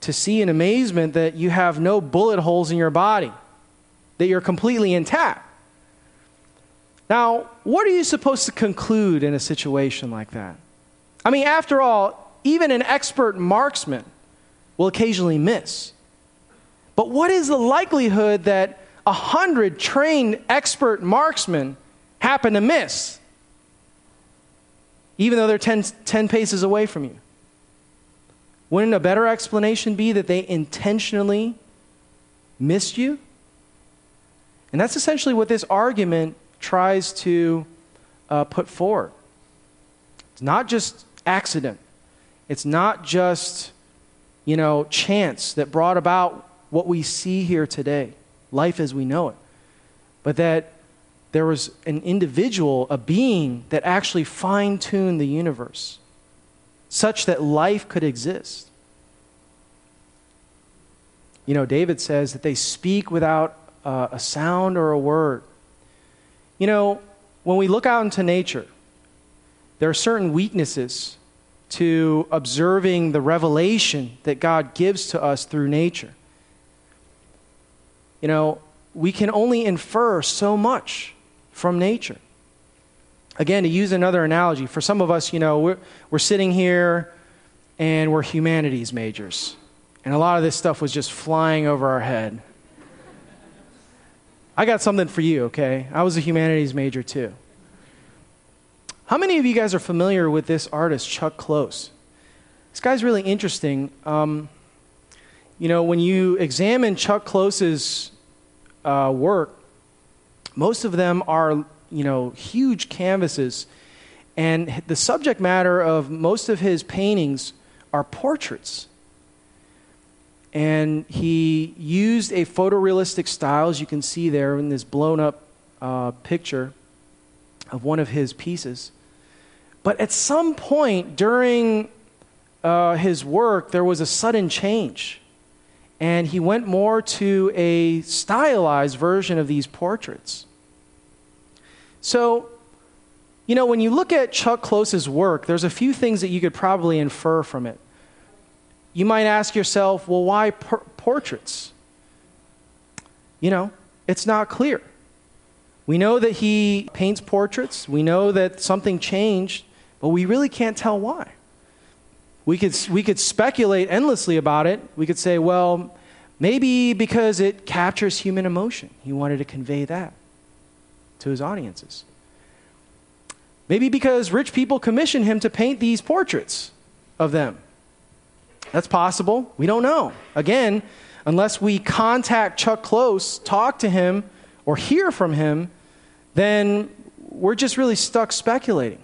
to 0.00 0.12
see 0.12 0.40
in 0.40 0.48
amazement 0.48 1.12
that 1.14 1.34
you 1.34 1.50
have 1.50 1.78
no 1.78 2.00
bullet 2.00 2.40
holes 2.40 2.70
in 2.70 2.78
your 2.78 2.90
body, 2.90 3.32
that 4.18 4.26
you're 4.26 4.40
completely 4.40 4.94
intact. 4.94 5.46
Now, 7.10 7.50
what 7.64 7.86
are 7.86 7.90
you 7.90 8.04
supposed 8.04 8.46
to 8.46 8.52
conclude 8.52 9.22
in 9.22 9.34
a 9.34 9.40
situation 9.40 10.10
like 10.10 10.30
that? 10.30 10.56
I 11.24 11.30
mean, 11.30 11.46
after 11.46 11.82
all, 11.82 12.32
even 12.44 12.70
an 12.70 12.82
expert 12.82 13.36
marksman 13.36 14.04
will 14.80 14.86
occasionally 14.86 15.36
miss. 15.36 15.92
But 16.96 17.10
what 17.10 17.30
is 17.30 17.48
the 17.48 17.58
likelihood 17.58 18.44
that 18.44 18.80
a 19.06 19.12
hundred 19.12 19.78
trained 19.78 20.42
expert 20.48 21.02
marksmen 21.02 21.76
happen 22.18 22.54
to 22.54 22.60
miss? 22.60 23.20
even 25.20 25.38
though 25.38 25.46
they're 25.46 25.58
10, 25.58 25.82
10 26.06 26.28
paces 26.28 26.62
away 26.62 26.86
from 26.86 27.04
you? 27.04 27.18
Wouldn't 28.70 28.94
a 28.94 29.00
better 29.00 29.26
explanation 29.26 29.94
be 29.94 30.12
that 30.12 30.26
they 30.26 30.48
intentionally 30.48 31.56
missed 32.58 32.96
you? 32.96 33.18
And 34.72 34.80
that's 34.80 34.96
essentially 34.96 35.34
what 35.34 35.48
this 35.48 35.62
argument 35.64 36.36
tries 36.58 37.12
to 37.14 37.66
uh, 38.30 38.44
put 38.44 38.66
forward. 38.66 39.12
It's 40.32 40.40
not 40.40 40.68
just 40.68 41.04
accident, 41.26 41.78
it's 42.48 42.64
not 42.64 43.04
just, 43.04 43.72
you 44.50 44.56
know, 44.56 44.82
chance 44.90 45.52
that 45.52 45.70
brought 45.70 45.96
about 45.96 46.50
what 46.70 46.84
we 46.84 47.02
see 47.02 47.44
here 47.44 47.68
today, 47.68 48.12
life 48.50 48.80
as 48.80 48.92
we 48.92 49.04
know 49.04 49.28
it, 49.28 49.36
but 50.24 50.34
that 50.34 50.72
there 51.30 51.46
was 51.46 51.70
an 51.86 52.00
individual, 52.02 52.88
a 52.90 52.98
being 52.98 53.62
that 53.68 53.84
actually 53.84 54.24
fine 54.24 54.76
tuned 54.76 55.20
the 55.20 55.26
universe 55.26 56.00
such 56.88 57.26
that 57.26 57.40
life 57.40 57.86
could 57.86 58.02
exist. 58.02 58.68
You 61.46 61.54
know, 61.54 61.64
David 61.64 62.00
says 62.00 62.32
that 62.32 62.42
they 62.42 62.56
speak 62.56 63.08
without 63.08 63.56
uh, 63.84 64.08
a 64.10 64.18
sound 64.18 64.76
or 64.76 64.90
a 64.90 64.98
word. 64.98 65.44
You 66.58 66.66
know, 66.66 67.00
when 67.44 67.56
we 67.56 67.68
look 67.68 67.86
out 67.86 68.04
into 68.04 68.24
nature, 68.24 68.66
there 69.78 69.88
are 69.88 69.94
certain 69.94 70.32
weaknesses 70.32 71.18
to 71.70 72.26
observing 72.30 73.12
the 73.12 73.20
revelation 73.20 74.18
that 74.24 74.40
God 74.40 74.74
gives 74.74 75.08
to 75.08 75.22
us 75.22 75.44
through 75.44 75.68
nature. 75.68 76.12
You 78.20 78.28
know, 78.28 78.60
we 78.94 79.12
can 79.12 79.30
only 79.30 79.64
infer 79.64 80.20
so 80.22 80.56
much 80.56 81.14
from 81.52 81.78
nature. 81.78 82.18
Again, 83.38 83.62
to 83.62 83.68
use 83.68 83.92
another 83.92 84.24
analogy, 84.24 84.66
for 84.66 84.80
some 84.80 85.00
of 85.00 85.10
us, 85.10 85.32
you 85.32 85.38
know, 85.38 85.60
we're, 85.60 85.78
we're 86.10 86.18
sitting 86.18 86.52
here 86.52 87.12
and 87.78 88.12
we're 88.12 88.22
humanities 88.22 88.92
majors. 88.92 89.56
And 90.04 90.12
a 90.12 90.18
lot 90.18 90.36
of 90.36 90.42
this 90.42 90.56
stuff 90.56 90.82
was 90.82 90.92
just 90.92 91.12
flying 91.12 91.66
over 91.66 91.88
our 91.88 92.00
head. 92.00 92.42
I 94.56 94.66
got 94.66 94.82
something 94.82 95.08
for 95.08 95.22
you, 95.22 95.44
okay? 95.44 95.86
I 95.92 96.02
was 96.02 96.16
a 96.16 96.20
humanities 96.20 96.74
major 96.74 97.02
too. 97.02 97.32
How 99.10 99.18
many 99.18 99.38
of 99.38 99.44
you 99.44 99.54
guys 99.56 99.74
are 99.74 99.80
familiar 99.80 100.30
with 100.30 100.46
this 100.46 100.68
artist, 100.68 101.10
Chuck 101.10 101.36
Close? 101.36 101.90
This 102.70 102.78
guy's 102.78 103.02
really 103.02 103.22
interesting. 103.22 103.90
Um, 104.06 104.48
you 105.58 105.66
know, 105.66 105.82
when 105.82 105.98
you 105.98 106.36
examine 106.36 106.94
Chuck 106.94 107.24
Close's 107.24 108.12
uh, 108.84 109.12
work, 109.12 109.50
most 110.54 110.84
of 110.84 110.92
them 110.92 111.24
are, 111.26 111.64
you 111.90 112.04
know, 112.04 112.30
huge 112.36 112.88
canvases. 112.88 113.66
And 114.36 114.80
the 114.86 114.94
subject 114.94 115.40
matter 115.40 115.80
of 115.80 116.08
most 116.08 116.48
of 116.48 116.60
his 116.60 116.84
paintings 116.84 117.52
are 117.92 118.04
portraits. 118.04 118.86
And 120.52 121.04
he 121.08 121.74
used 121.76 122.30
a 122.30 122.44
photorealistic 122.44 123.26
style, 123.26 123.70
as 123.70 123.80
you 123.80 123.86
can 123.86 124.02
see 124.02 124.28
there 124.28 124.56
in 124.56 124.68
this 124.68 124.84
blown 124.84 125.18
up 125.18 125.42
uh, 125.82 126.12
picture 126.22 126.74
of 127.72 127.82
one 127.82 127.98
of 127.98 128.10
his 128.10 128.32
pieces. 128.32 128.92
But 129.82 130.00
at 130.00 130.12
some 130.12 130.54
point 130.54 131.16
during 131.16 131.88
uh, 132.62 132.96
his 132.96 133.24
work, 133.24 133.70
there 133.70 133.84
was 133.84 134.00
a 134.00 134.06
sudden 134.06 134.48
change. 134.48 135.20
And 135.98 136.26
he 136.26 136.40
went 136.40 136.66
more 136.66 137.02
to 137.02 137.52
a 137.54 138.00
stylized 138.02 138.96
version 138.96 139.38
of 139.38 139.48
these 139.48 139.66
portraits. 139.66 140.46
So, 142.00 142.48
you 143.46 143.54
know, 143.54 143.66
when 143.66 143.80
you 143.80 143.90
look 143.90 144.12
at 144.12 144.32
Chuck 144.32 144.62
Close's 144.62 145.08
work, 145.08 145.46
there's 145.46 145.64
a 145.64 145.70
few 145.70 145.92
things 145.92 146.22
that 146.22 146.28
you 146.28 146.40
could 146.40 146.54
probably 146.54 146.98
infer 146.98 147.42
from 147.42 147.66
it. 147.66 147.78
You 148.92 149.04
might 149.04 149.24
ask 149.24 149.54
yourself, 149.54 150.08
well, 150.08 150.24
why 150.24 150.50
por- 150.50 150.82
portraits? 150.96 151.72
You 153.40 153.50
know, 153.50 153.70
it's 154.08 154.26
not 154.26 154.48
clear. 154.48 154.80
We 155.86 155.98
know 155.98 156.18
that 156.18 156.32
he 156.32 156.88
paints 156.92 157.20
portraits, 157.20 157.88
we 157.88 158.02
know 158.02 158.32
that 158.32 158.60
something 158.60 158.98
changed, 158.98 159.64
but 160.00 160.08
we 160.08 160.24
really 160.24 160.48
can't 160.48 160.76
tell 160.76 160.98
why. 160.98 161.32
We 162.46 162.58
could, 162.58 162.76
we 162.90 163.02
could 163.02 163.18
speculate 163.18 163.88
endlessly 163.90 164.36
about 164.36 164.66
it. 164.66 164.80
We 164.96 165.06
could 165.06 165.18
say, 165.18 165.38
well, 165.38 165.96
maybe 166.38 166.94
because 166.94 167.38
it 167.38 167.66
captures 167.66 168.18
human 168.18 168.46
emotion. 168.46 168.90
He 169.04 169.12
wanted 169.12 169.38
to 169.38 169.44
convey 169.44 169.84
that 169.84 170.14
to 171.20 171.30
his 171.30 171.40
audiences. 171.40 172.04
Maybe 173.68 173.88
because 173.88 174.32
rich 174.32 174.52
people 174.52 174.80
commissioned 174.80 175.26
him 175.26 175.38
to 175.40 175.50
paint 175.50 175.78
these 175.78 176.00
portraits 176.00 176.72
of 177.18 177.30
them. 177.30 177.58
That's 178.72 178.88
possible. 178.88 179.52
We 179.58 179.66
don't 179.66 179.82
know. 179.82 180.12
Again, 180.34 180.82
unless 181.26 181.60
we 181.60 181.78
contact 181.78 182.58
Chuck 182.58 182.82
Close, 182.82 183.38
talk 183.38 183.78
to 183.80 183.90
him, 183.90 184.24
or 184.64 184.76
hear 184.76 185.10
from 185.10 185.34
him, 185.34 185.70
then 186.34 186.88
we're 187.18 187.54
just 187.54 187.76
really 187.76 187.94
stuck 187.94 188.32
speculating. 188.32 188.98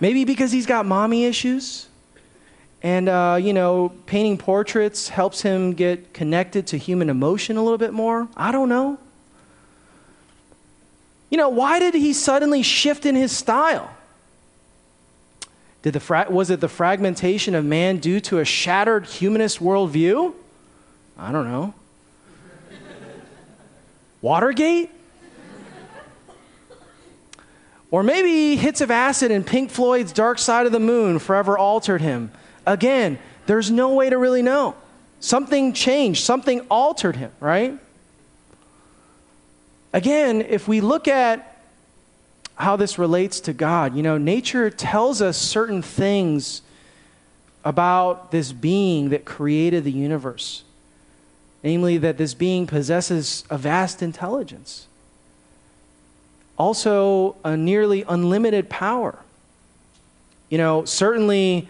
Maybe 0.00 0.24
because 0.24 0.52
he's 0.52 0.66
got 0.66 0.86
mommy 0.86 1.24
issues. 1.24 1.88
And, 2.82 3.08
uh, 3.08 3.38
you 3.40 3.52
know, 3.52 3.92
painting 4.06 4.38
portraits 4.38 5.08
helps 5.08 5.42
him 5.42 5.72
get 5.72 6.12
connected 6.12 6.66
to 6.68 6.78
human 6.78 7.10
emotion 7.10 7.56
a 7.56 7.62
little 7.62 7.78
bit 7.78 7.92
more. 7.92 8.28
I 8.36 8.52
don't 8.52 8.68
know. 8.68 8.98
You 11.30 11.38
know, 11.38 11.48
why 11.48 11.78
did 11.78 11.94
he 11.94 12.12
suddenly 12.12 12.62
shift 12.62 13.04
in 13.06 13.16
his 13.16 13.32
style? 13.36 13.90
Did 15.82 15.94
the 15.94 16.00
fra- 16.00 16.26
was 16.28 16.50
it 16.50 16.60
the 16.60 16.68
fragmentation 16.68 17.54
of 17.54 17.64
man 17.64 17.98
due 17.98 18.20
to 18.20 18.38
a 18.38 18.44
shattered 18.44 19.06
humanist 19.06 19.58
worldview? 19.58 20.34
I 21.18 21.32
don't 21.32 21.46
know. 21.46 21.74
Watergate? 24.20 24.90
Or 27.96 28.02
maybe 28.02 28.56
hits 28.56 28.82
of 28.82 28.90
acid 28.90 29.30
in 29.30 29.42
Pink 29.42 29.70
Floyd's 29.70 30.12
Dark 30.12 30.38
Side 30.38 30.66
of 30.66 30.72
the 30.72 30.78
Moon 30.78 31.18
forever 31.18 31.56
altered 31.56 32.02
him. 32.02 32.30
Again, 32.66 33.18
there's 33.46 33.70
no 33.70 33.94
way 33.94 34.10
to 34.10 34.18
really 34.18 34.42
know. 34.42 34.74
Something 35.18 35.72
changed, 35.72 36.22
something 36.22 36.60
altered 36.70 37.16
him, 37.16 37.32
right? 37.40 37.78
Again, 39.94 40.42
if 40.42 40.68
we 40.68 40.82
look 40.82 41.08
at 41.08 41.58
how 42.56 42.76
this 42.76 42.98
relates 42.98 43.40
to 43.40 43.54
God, 43.54 43.96
you 43.96 44.02
know, 44.02 44.18
nature 44.18 44.68
tells 44.68 45.22
us 45.22 45.38
certain 45.38 45.80
things 45.80 46.60
about 47.64 48.30
this 48.30 48.52
being 48.52 49.08
that 49.08 49.24
created 49.24 49.84
the 49.84 49.90
universe. 49.90 50.64
Namely, 51.62 51.96
that 51.96 52.18
this 52.18 52.34
being 52.34 52.66
possesses 52.66 53.44
a 53.48 53.56
vast 53.56 54.02
intelligence 54.02 54.86
also 56.58 57.36
a 57.44 57.56
nearly 57.56 58.04
unlimited 58.08 58.68
power. 58.68 59.18
You 60.48 60.58
know, 60.58 60.84
certainly 60.84 61.68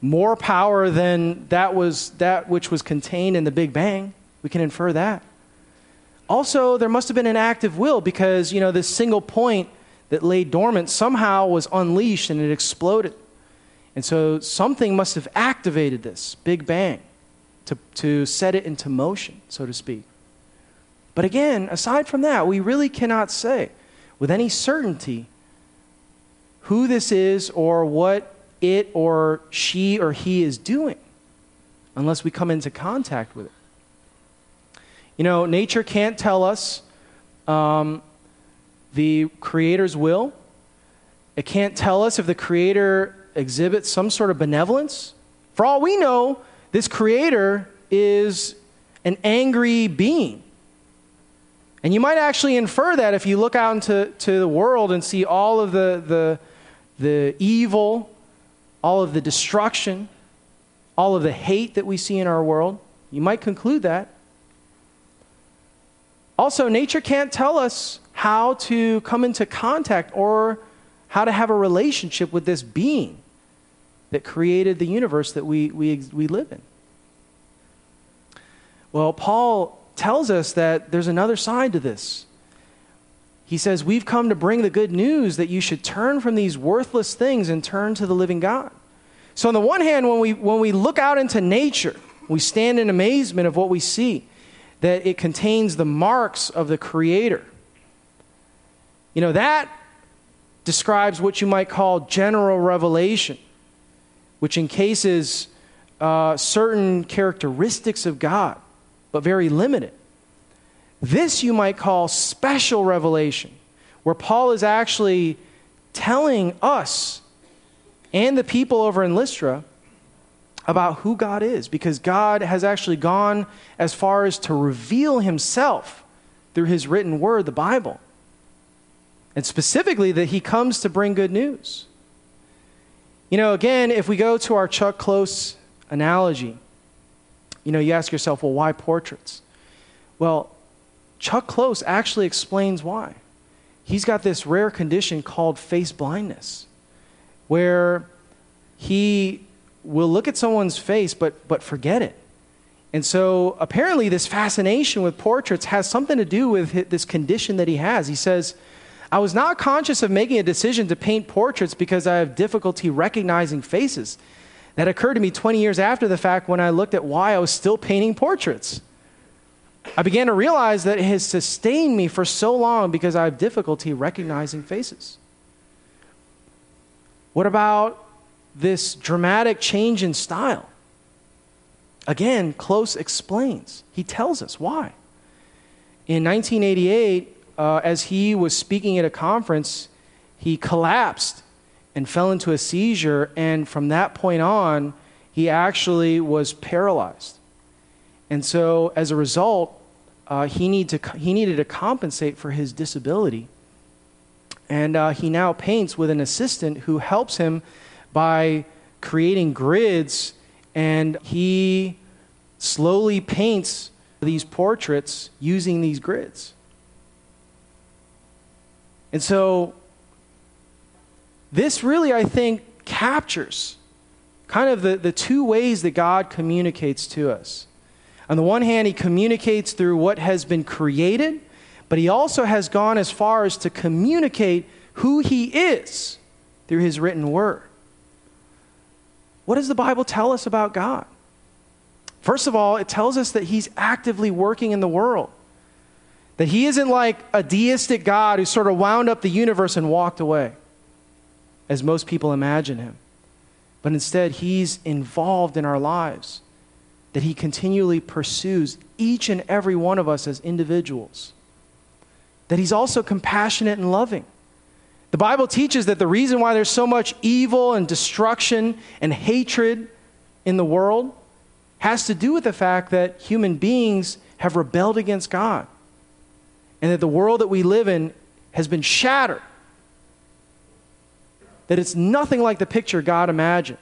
more 0.00 0.36
power 0.36 0.90
than 0.90 1.46
that 1.48 1.74
was 1.74 2.10
that 2.18 2.48
which 2.48 2.70
was 2.70 2.82
contained 2.82 3.36
in 3.36 3.44
the 3.44 3.50
Big 3.50 3.72
Bang. 3.72 4.14
We 4.42 4.50
can 4.50 4.60
infer 4.60 4.92
that. 4.92 5.22
Also, 6.28 6.76
there 6.76 6.88
must 6.88 7.08
have 7.08 7.14
been 7.14 7.26
an 7.26 7.36
active 7.36 7.78
will 7.78 8.00
because, 8.00 8.52
you 8.52 8.60
know, 8.60 8.70
this 8.70 8.88
single 8.88 9.20
point 9.20 9.68
that 10.10 10.22
lay 10.22 10.44
dormant 10.44 10.90
somehow 10.90 11.46
was 11.46 11.66
unleashed 11.72 12.30
and 12.30 12.40
it 12.40 12.52
exploded. 12.52 13.14
And 13.96 14.04
so 14.04 14.38
something 14.38 14.94
must 14.94 15.14
have 15.16 15.26
activated 15.34 16.02
this 16.02 16.36
Big 16.36 16.66
Bang 16.66 17.00
to, 17.64 17.76
to 17.96 18.26
set 18.26 18.54
it 18.54 18.64
into 18.64 18.88
motion, 18.88 19.40
so 19.48 19.66
to 19.66 19.72
speak. 19.72 20.04
But 21.14 21.24
again, 21.24 21.68
aside 21.70 22.06
from 22.06 22.20
that, 22.20 22.46
we 22.46 22.60
really 22.60 22.88
cannot 22.88 23.30
say 23.30 23.70
with 24.18 24.30
any 24.30 24.48
certainty 24.48 25.26
who 26.62 26.86
this 26.86 27.12
is 27.12 27.50
or 27.50 27.84
what 27.84 28.34
it 28.60 28.90
or 28.92 29.40
she 29.50 29.98
or 29.98 30.12
he 30.12 30.42
is 30.42 30.58
doing 30.58 30.98
unless 31.96 32.24
we 32.24 32.30
come 32.30 32.50
into 32.50 32.70
contact 32.70 33.34
with 33.34 33.46
it. 33.46 33.52
You 35.16 35.24
know, 35.24 35.46
nature 35.46 35.82
can't 35.82 36.16
tell 36.16 36.44
us 36.44 36.82
um, 37.48 38.02
the 38.94 39.28
Creator's 39.40 39.96
will. 39.96 40.32
It 41.34 41.44
can't 41.44 41.76
tell 41.76 42.04
us 42.04 42.18
if 42.18 42.26
the 42.26 42.34
Creator 42.34 43.16
exhibits 43.34 43.90
some 43.90 44.10
sort 44.10 44.30
of 44.30 44.38
benevolence. 44.38 45.14
For 45.54 45.64
all 45.64 45.80
we 45.80 45.96
know, 45.96 46.40
this 46.70 46.86
Creator 46.86 47.68
is 47.90 48.54
an 49.04 49.16
angry 49.24 49.88
being. 49.88 50.42
And 51.82 51.94
you 51.94 52.00
might 52.00 52.18
actually 52.18 52.56
infer 52.56 52.96
that 52.96 53.14
if 53.14 53.24
you 53.24 53.36
look 53.36 53.54
out 53.54 53.72
into 53.72 54.12
to 54.18 54.38
the 54.38 54.48
world 54.48 54.90
and 54.90 55.02
see 55.02 55.24
all 55.24 55.60
of 55.60 55.72
the, 55.72 56.02
the, 56.04 56.38
the 56.98 57.36
evil, 57.38 58.10
all 58.82 59.02
of 59.02 59.12
the 59.12 59.20
destruction, 59.20 60.08
all 60.96 61.14
of 61.14 61.22
the 61.22 61.32
hate 61.32 61.74
that 61.74 61.86
we 61.86 61.96
see 61.96 62.18
in 62.18 62.26
our 62.26 62.42
world. 62.42 62.80
You 63.12 63.20
might 63.20 63.40
conclude 63.40 63.82
that. 63.82 64.08
Also, 66.36 66.68
nature 66.68 67.00
can't 67.00 67.32
tell 67.32 67.58
us 67.58 68.00
how 68.12 68.54
to 68.54 69.00
come 69.02 69.24
into 69.24 69.46
contact 69.46 70.10
or 70.14 70.58
how 71.08 71.24
to 71.24 71.32
have 71.32 71.50
a 71.50 71.54
relationship 71.54 72.32
with 72.32 72.44
this 72.44 72.62
being 72.62 73.18
that 74.10 74.24
created 74.24 74.78
the 74.78 74.86
universe 74.86 75.32
that 75.32 75.44
we, 75.44 75.70
we, 75.70 76.02
we 76.12 76.26
live 76.26 76.50
in. 76.50 76.60
Well, 78.92 79.12
Paul 79.12 79.77
tells 79.98 80.30
us 80.30 80.52
that 80.54 80.90
there's 80.90 81.08
another 81.08 81.36
side 81.36 81.72
to 81.72 81.80
this. 81.80 82.24
He 83.44 83.58
says, 83.58 83.84
We've 83.84 84.04
come 84.04 84.28
to 84.28 84.34
bring 84.34 84.62
the 84.62 84.70
good 84.70 84.92
news 84.92 85.36
that 85.36 85.48
you 85.48 85.60
should 85.60 85.82
turn 85.82 86.20
from 86.20 86.34
these 86.34 86.56
worthless 86.56 87.14
things 87.14 87.48
and 87.48 87.62
turn 87.62 87.94
to 87.96 88.06
the 88.06 88.14
living 88.14 88.40
God. 88.40 88.70
So, 89.34 89.48
on 89.48 89.54
the 89.54 89.60
one 89.60 89.80
hand, 89.80 90.08
when 90.08 90.20
we, 90.20 90.32
when 90.32 90.60
we 90.60 90.72
look 90.72 90.98
out 90.98 91.18
into 91.18 91.40
nature, 91.40 91.96
we 92.28 92.38
stand 92.38 92.78
in 92.78 92.88
amazement 92.88 93.46
of 93.46 93.56
what 93.56 93.68
we 93.68 93.80
see, 93.80 94.24
that 94.80 95.06
it 95.06 95.18
contains 95.18 95.76
the 95.76 95.84
marks 95.84 96.50
of 96.50 96.68
the 96.68 96.78
Creator. 96.78 97.44
You 99.14 99.20
know, 99.20 99.32
that 99.32 99.68
describes 100.64 101.20
what 101.20 101.40
you 101.40 101.46
might 101.46 101.68
call 101.68 102.00
general 102.00 102.60
revelation, 102.60 103.38
which 104.38 104.58
encases 104.58 105.48
uh, 106.00 106.36
certain 106.36 107.04
characteristics 107.04 108.06
of 108.06 108.18
God 108.18 108.60
but 109.18 109.24
very 109.24 109.48
limited. 109.48 109.90
This 111.02 111.42
you 111.42 111.52
might 111.52 111.76
call 111.76 112.06
special 112.06 112.84
revelation, 112.84 113.50
where 114.04 114.14
Paul 114.14 114.52
is 114.52 114.62
actually 114.62 115.36
telling 115.92 116.54
us 116.62 117.20
and 118.12 118.38
the 118.38 118.44
people 118.44 118.80
over 118.80 119.02
in 119.02 119.16
Lystra 119.16 119.64
about 120.68 120.98
who 121.00 121.16
God 121.16 121.42
is, 121.42 121.66
because 121.66 121.98
God 121.98 122.42
has 122.42 122.62
actually 122.62 122.94
gone 122.94 123.48
as 123.76 123.92
far 123.92 124.24
as 124.24 124.38
to 124.38 124.54
reveal 124.54 125.18
himself 125.18 126.04
through 126.54 126.66
his 126.66 126.86
written 126.86 127.18
word, 127.18 127.44
the 127.44 127.50
Bible. 127.50 127.98
And 129.34 129.44
specifically, 129.44 130.12
that 130.12 130.26
he 130.26 130.38
comes 130.38 130.78
to 130.82 130.88
bring 130.88 131.14
good 131.14 131.32
news. 131.32 131.86
You 133.30 133.38
know, 133.38 133.52
again, 133.52 133.90
if 133.90 134.08
we 134.08 134.16
go 134.16 134.38
to 134.38 134.54
our 134.54 134.68
Chuck 134.68 134.96
Close 134.96 135.56
analogy, 135.90 136.56
You 137.68 137.72
know, 137.72 137.80
you 137.80 137.92
ask 137.92 138.12
yourself, 138.12 138.42
well, 138.42 138.54
why 138.54 138.72
portraits? 138.72 139.42
Well, 140.18 140.48
Chuck 141.18 141.46
Close 141.46 141.82
actually 141.82 142.24
explains 142.24 142.82
why. 142.82 143.16
He's 143.84 144.06
got 144.06 144.22
this 144.22 144.46
rare 144.46 144.70
condition 144.70 145.22
called 145.22 145.58
face 145.58 145.92
blindness, 145.92 146.64
where 147.46 148.06
he 148.78 149.42
will 149.84 150.08
look 150.08 150.26
at 150.26 150.38
someone's 150.38 150.78
face 150.78 151.12
but, 151.12 151.46
but 151.46 151.62
forget 151.62 152.00
it. 152.00 152.16
And 152.94 153.04
so 153.04 153.58
apparently, 153.60 154.08
this 154.08 154.26
fascination 154.26 155.02
with 155.02 155.18
portraits 155.18 155.66
has 155.66 155.86
something 155.90 156.16
to 156.16 156.24
do 156.24 156.48
with 156.48 156.88
this 156.88 157.04
condition 157.04 157.58
that 157.58 157.68
he 157.68 157.76
has. 157.76 158.08
He 158.08 158.14
says, 158.14 158.54
I 159.12 159.18
was 159.18 159.34
not 159.34 159.58
conscious 159.58 160.02
of 160.02 160.10
making 160.10 160.38
a 160.38 160.42
decision 160.42 160.88
to 160.88 160.96
paint 160.96 161.28
portraits 161.28 161.74
because 161.74 162.06
I 162.06 162.16
have 162.16 162.34
difficulty 162.34 162.88
recognizing 162.88 163.60
faces. 163.60 164.16
That 164.78 164.86
occurred 164.86 165.14
to 165.14 165.20
me 165.20 165.32
20 165.32 165.58
years 165.58 165.80
after 165.80 166.06
the 166.06 166.16
fact 166.16 166.48
when 166.48 166.60
I 166.60 166.70
looked 166.70 166.94
at 166.94 167.04
why 167.04 167.34
I 167.34 167.40
was 167.40 167.50
still 167.50 167.76
painting 167.76 168.14
portraits. 168.14 168.80
I 169.96 170.04
began 170.04 170.28
to 170.28 170.32
realize 170.32 170.84
that 170.84 170.98
it 170.98 171.04
has 171.04 171.26
sustained 171.26 171.96
me 171.96 172.06
for 172.06 172.24
so 172.24 172.54
long 172.54 172.92
because 172.92 173.16
I 173.16 173.24
have 173.24 173.38
difficulty 173.38 173.92
recognizing 173.92 174.62
faces. 174.62 175.18
What 177.32 177.44
about 177.44 178.06
this 178.54 178.94
dramatic 178.94 179.58
change 179.58 180.04
in 180.04 180.14
style? 180.14 180.68
Again, 182.06 182.52
Close 182.52 182.94
explains. 182.94 183.82
He 183.92 184.04
tells 184.04 184.42
us 184.42 184.60
why. 184.60 184.92
In 186.06 186.22
1988, 186.22 187.36
uh, 187.58 187.80
as 187.82 188.04
he 188.04 188.32
was 188.32 188.56
speaking 188.56 188.96
at 188.96 189.04
a 189.04 189.10
conference, 189.10 189.88
he 190.38 190.56
collapsed 190.56 191.42
and 191.98 192.08
fell 192.08 192.30
into 192.30 192.52
a 192.52 192.58
seizure, 192.58 193.28
and 193.36 193.68
from 193.68 193.88
that 193.88 194.14
point 194.14 194.40
on, 194.40 194.94
he 195.32 195.48
actually 195.48 196.20
was 196.20 196.52
paralyzed. 196.52 197.38
And 198.30 198.44
so, 198.44 198.92
as 198.94 199.10
a 199.10 199.16
result, 199.16 199.76
uh, 200.28 200.46
he, 200.46 200.68
need 200.68 200.88
to, 200.90 201.00
he 201.16 201.34
needed 201.34 201.56
to 201.56 201.64
compensate 201.64 202.38
for 202.38 202.52
his 202.52 202.72
disability. 202.72 203.48
And 204.68 204.94
uh, 204.94 205.10
he 205.10 205.28
now 205.28 205.52
paints 205.52 205.98
with 205.98 206.08
an 206.08 206.20
assistant 206.20 206.78
who 206.86 206.98
helps 206.98 207.38
him 207.38 207.62
by 208.12 208.64
creating 209.00 209.52
grids, 209.52 210.34
and 210.76 211.20
he 211.24 211.96
slowly 212.58 213.20
paints 213.20 213.90
these 214.20 214.44
portraits 214.44 215.30
using 215.40 215.80
these 215.80 215.98
grids. 215.98 216.54
And 219.12 219.20
so, 219.20 219.74
this 221.52 221.82
really, 221.82 222.12
I 222.12 222.24
think, 222.24 222.62
captures 222.84 223.76
kind 224.46 224.70
of 224.70 224.82
the, 224.82 224.96
the 224.96 225.12
two 225.12 225.44
ways 225.44 225.82
that 225.82 225.90
God 225.92 226.30
communicates 226.30 227.06
to 227.08 227.30
us. 227.30 227.66
On 228.30 228.36
the 228.36 228.42
one 228.42 228.62
hand, 228.62 228.86
he 228.86 228.92
communicates 228.92 229.72
through 229.72 229.96
what 229.96 230.18
has 230.18 230.44
been 230.44 230.64
created, 230.64 231.40
but 231.88 231.98
he 231.98 232.08
also 232.08 232.44
has 232.44 232.68
gone 232.68 232.98
as 232.98 233.10
far 233.10 233.44
as 233.44 233.56
to 233.58 233.70
communicate 233.70 234.66
who 234.94 235.20
he 235.20 235.44
is 235.44 236.18
through 236.66 236.80
his 236.80 236.98
written 237.00 237.30
word. 237.30 237.62
What 239.44 239.54
does 239.54 239.68
the 239.68 239.74
Bible 239.74 240.04
tell 240.04 240.32
us 240.32 240.46
about 240.46 240.74
God? 240.74 241.06
First 242.20 242.46
of 242.46 242.54
all, 242.54 242.76
it 242.76 242.88
tells 242.88 243.16
us 243.16 243.32
that 243.32 243.44
he's 243.44 243.70
actively 243.76 244.30
working 244.30 244.72
in 244.72 244.80
the 244.80 244.88
world. 244.88 245.30
That 246.36 246.48
he 246.48 246.66
isn't 246.66 246.88
like 246.88 247.16
a 247.32 247.42
deistic 247.42 248.04
God 248.04 248.38
who 248.38 248.44
sort 248.44 248.66
of 248.66 248.76
wound 248.76 249.08
up 249.08 249.22
the 249.22 249.30
universe 249.30 249.76
and 249.76 249.90
walked 249.90 250.20
away, 250.20 250.52
as 251.68 251.82
most 251.82 252.06
people 252.06 252.32
imagine 252.32 252.78
him. 252.78 252.96
But 253.82 253.92
instead, 253.92 254.32
he's 254.32 254.80
involved 254.84 255.56
in 255.56 255.64
our 255.64 255.78
lives 255.78 256.40
that 257.12 257.22
He 257.22 257.34
continually 257.34 258.00
pursues 258.00 258.78
each 258.96 259.28
and 259.28 259.42
every 259.48 259.76
one 259.76 259.98
of 259.98 260.08
us 260.08 260.26
as 260.26 260.40
individuals. 260.40 261.32
That 262.48 262.58
He's 262.58 262.72
also 262.72 263.02
compassionate 263.02 263.78
and 263.78 263.90
loving. 263.90 264.24
The 265.10 265.18
Bible 265.18 265.48
teaches 265.48 265.86
that 265.86 265.98
the 265.98 266.06
reason 266.06 266.38
why 266.38 266.52
there's 266.54 266.68
so 266.68 266.86
much 266.86 267.14
evil 267.22 267.74
and 267.74 267.88
destruction 267.88 268.78
and 269.00 269.12
hatred 269.12 269.88
in 270.44 270.58
the 270.58 270.64
world 270.64 271.14
has 271.78 272.06
to 272.06 272.14
do 272.14 272.32
with 272.32 272.44
the 272.44 272.52
fact 272.52 272.90
that 272.90 273.20
human 273.20 273.56
beings 273.56 274.18
have 274.36 274.54
rebelled 274.54 274.98
against 274.98 275.30
God. 275.30 275.66
And 276.82 276.92
that 276.92 277.00
the 277.00 277.08
world 277.08 277.40
that 277.40 277.48
we 277.48 277.62
live 277.62 277.88
in 277.88 278.12
has 278.52 278.68
been 278.68 278.82
shattered. 278.82 279.42
That 281.68 281.78
it's 281.78 281.94
nothing 281.94 282.42
like 282.42 282.58
the 282.58 282.66
picture 282.66 283.00
God 283.00 283.30
imagined. 283.30 283.78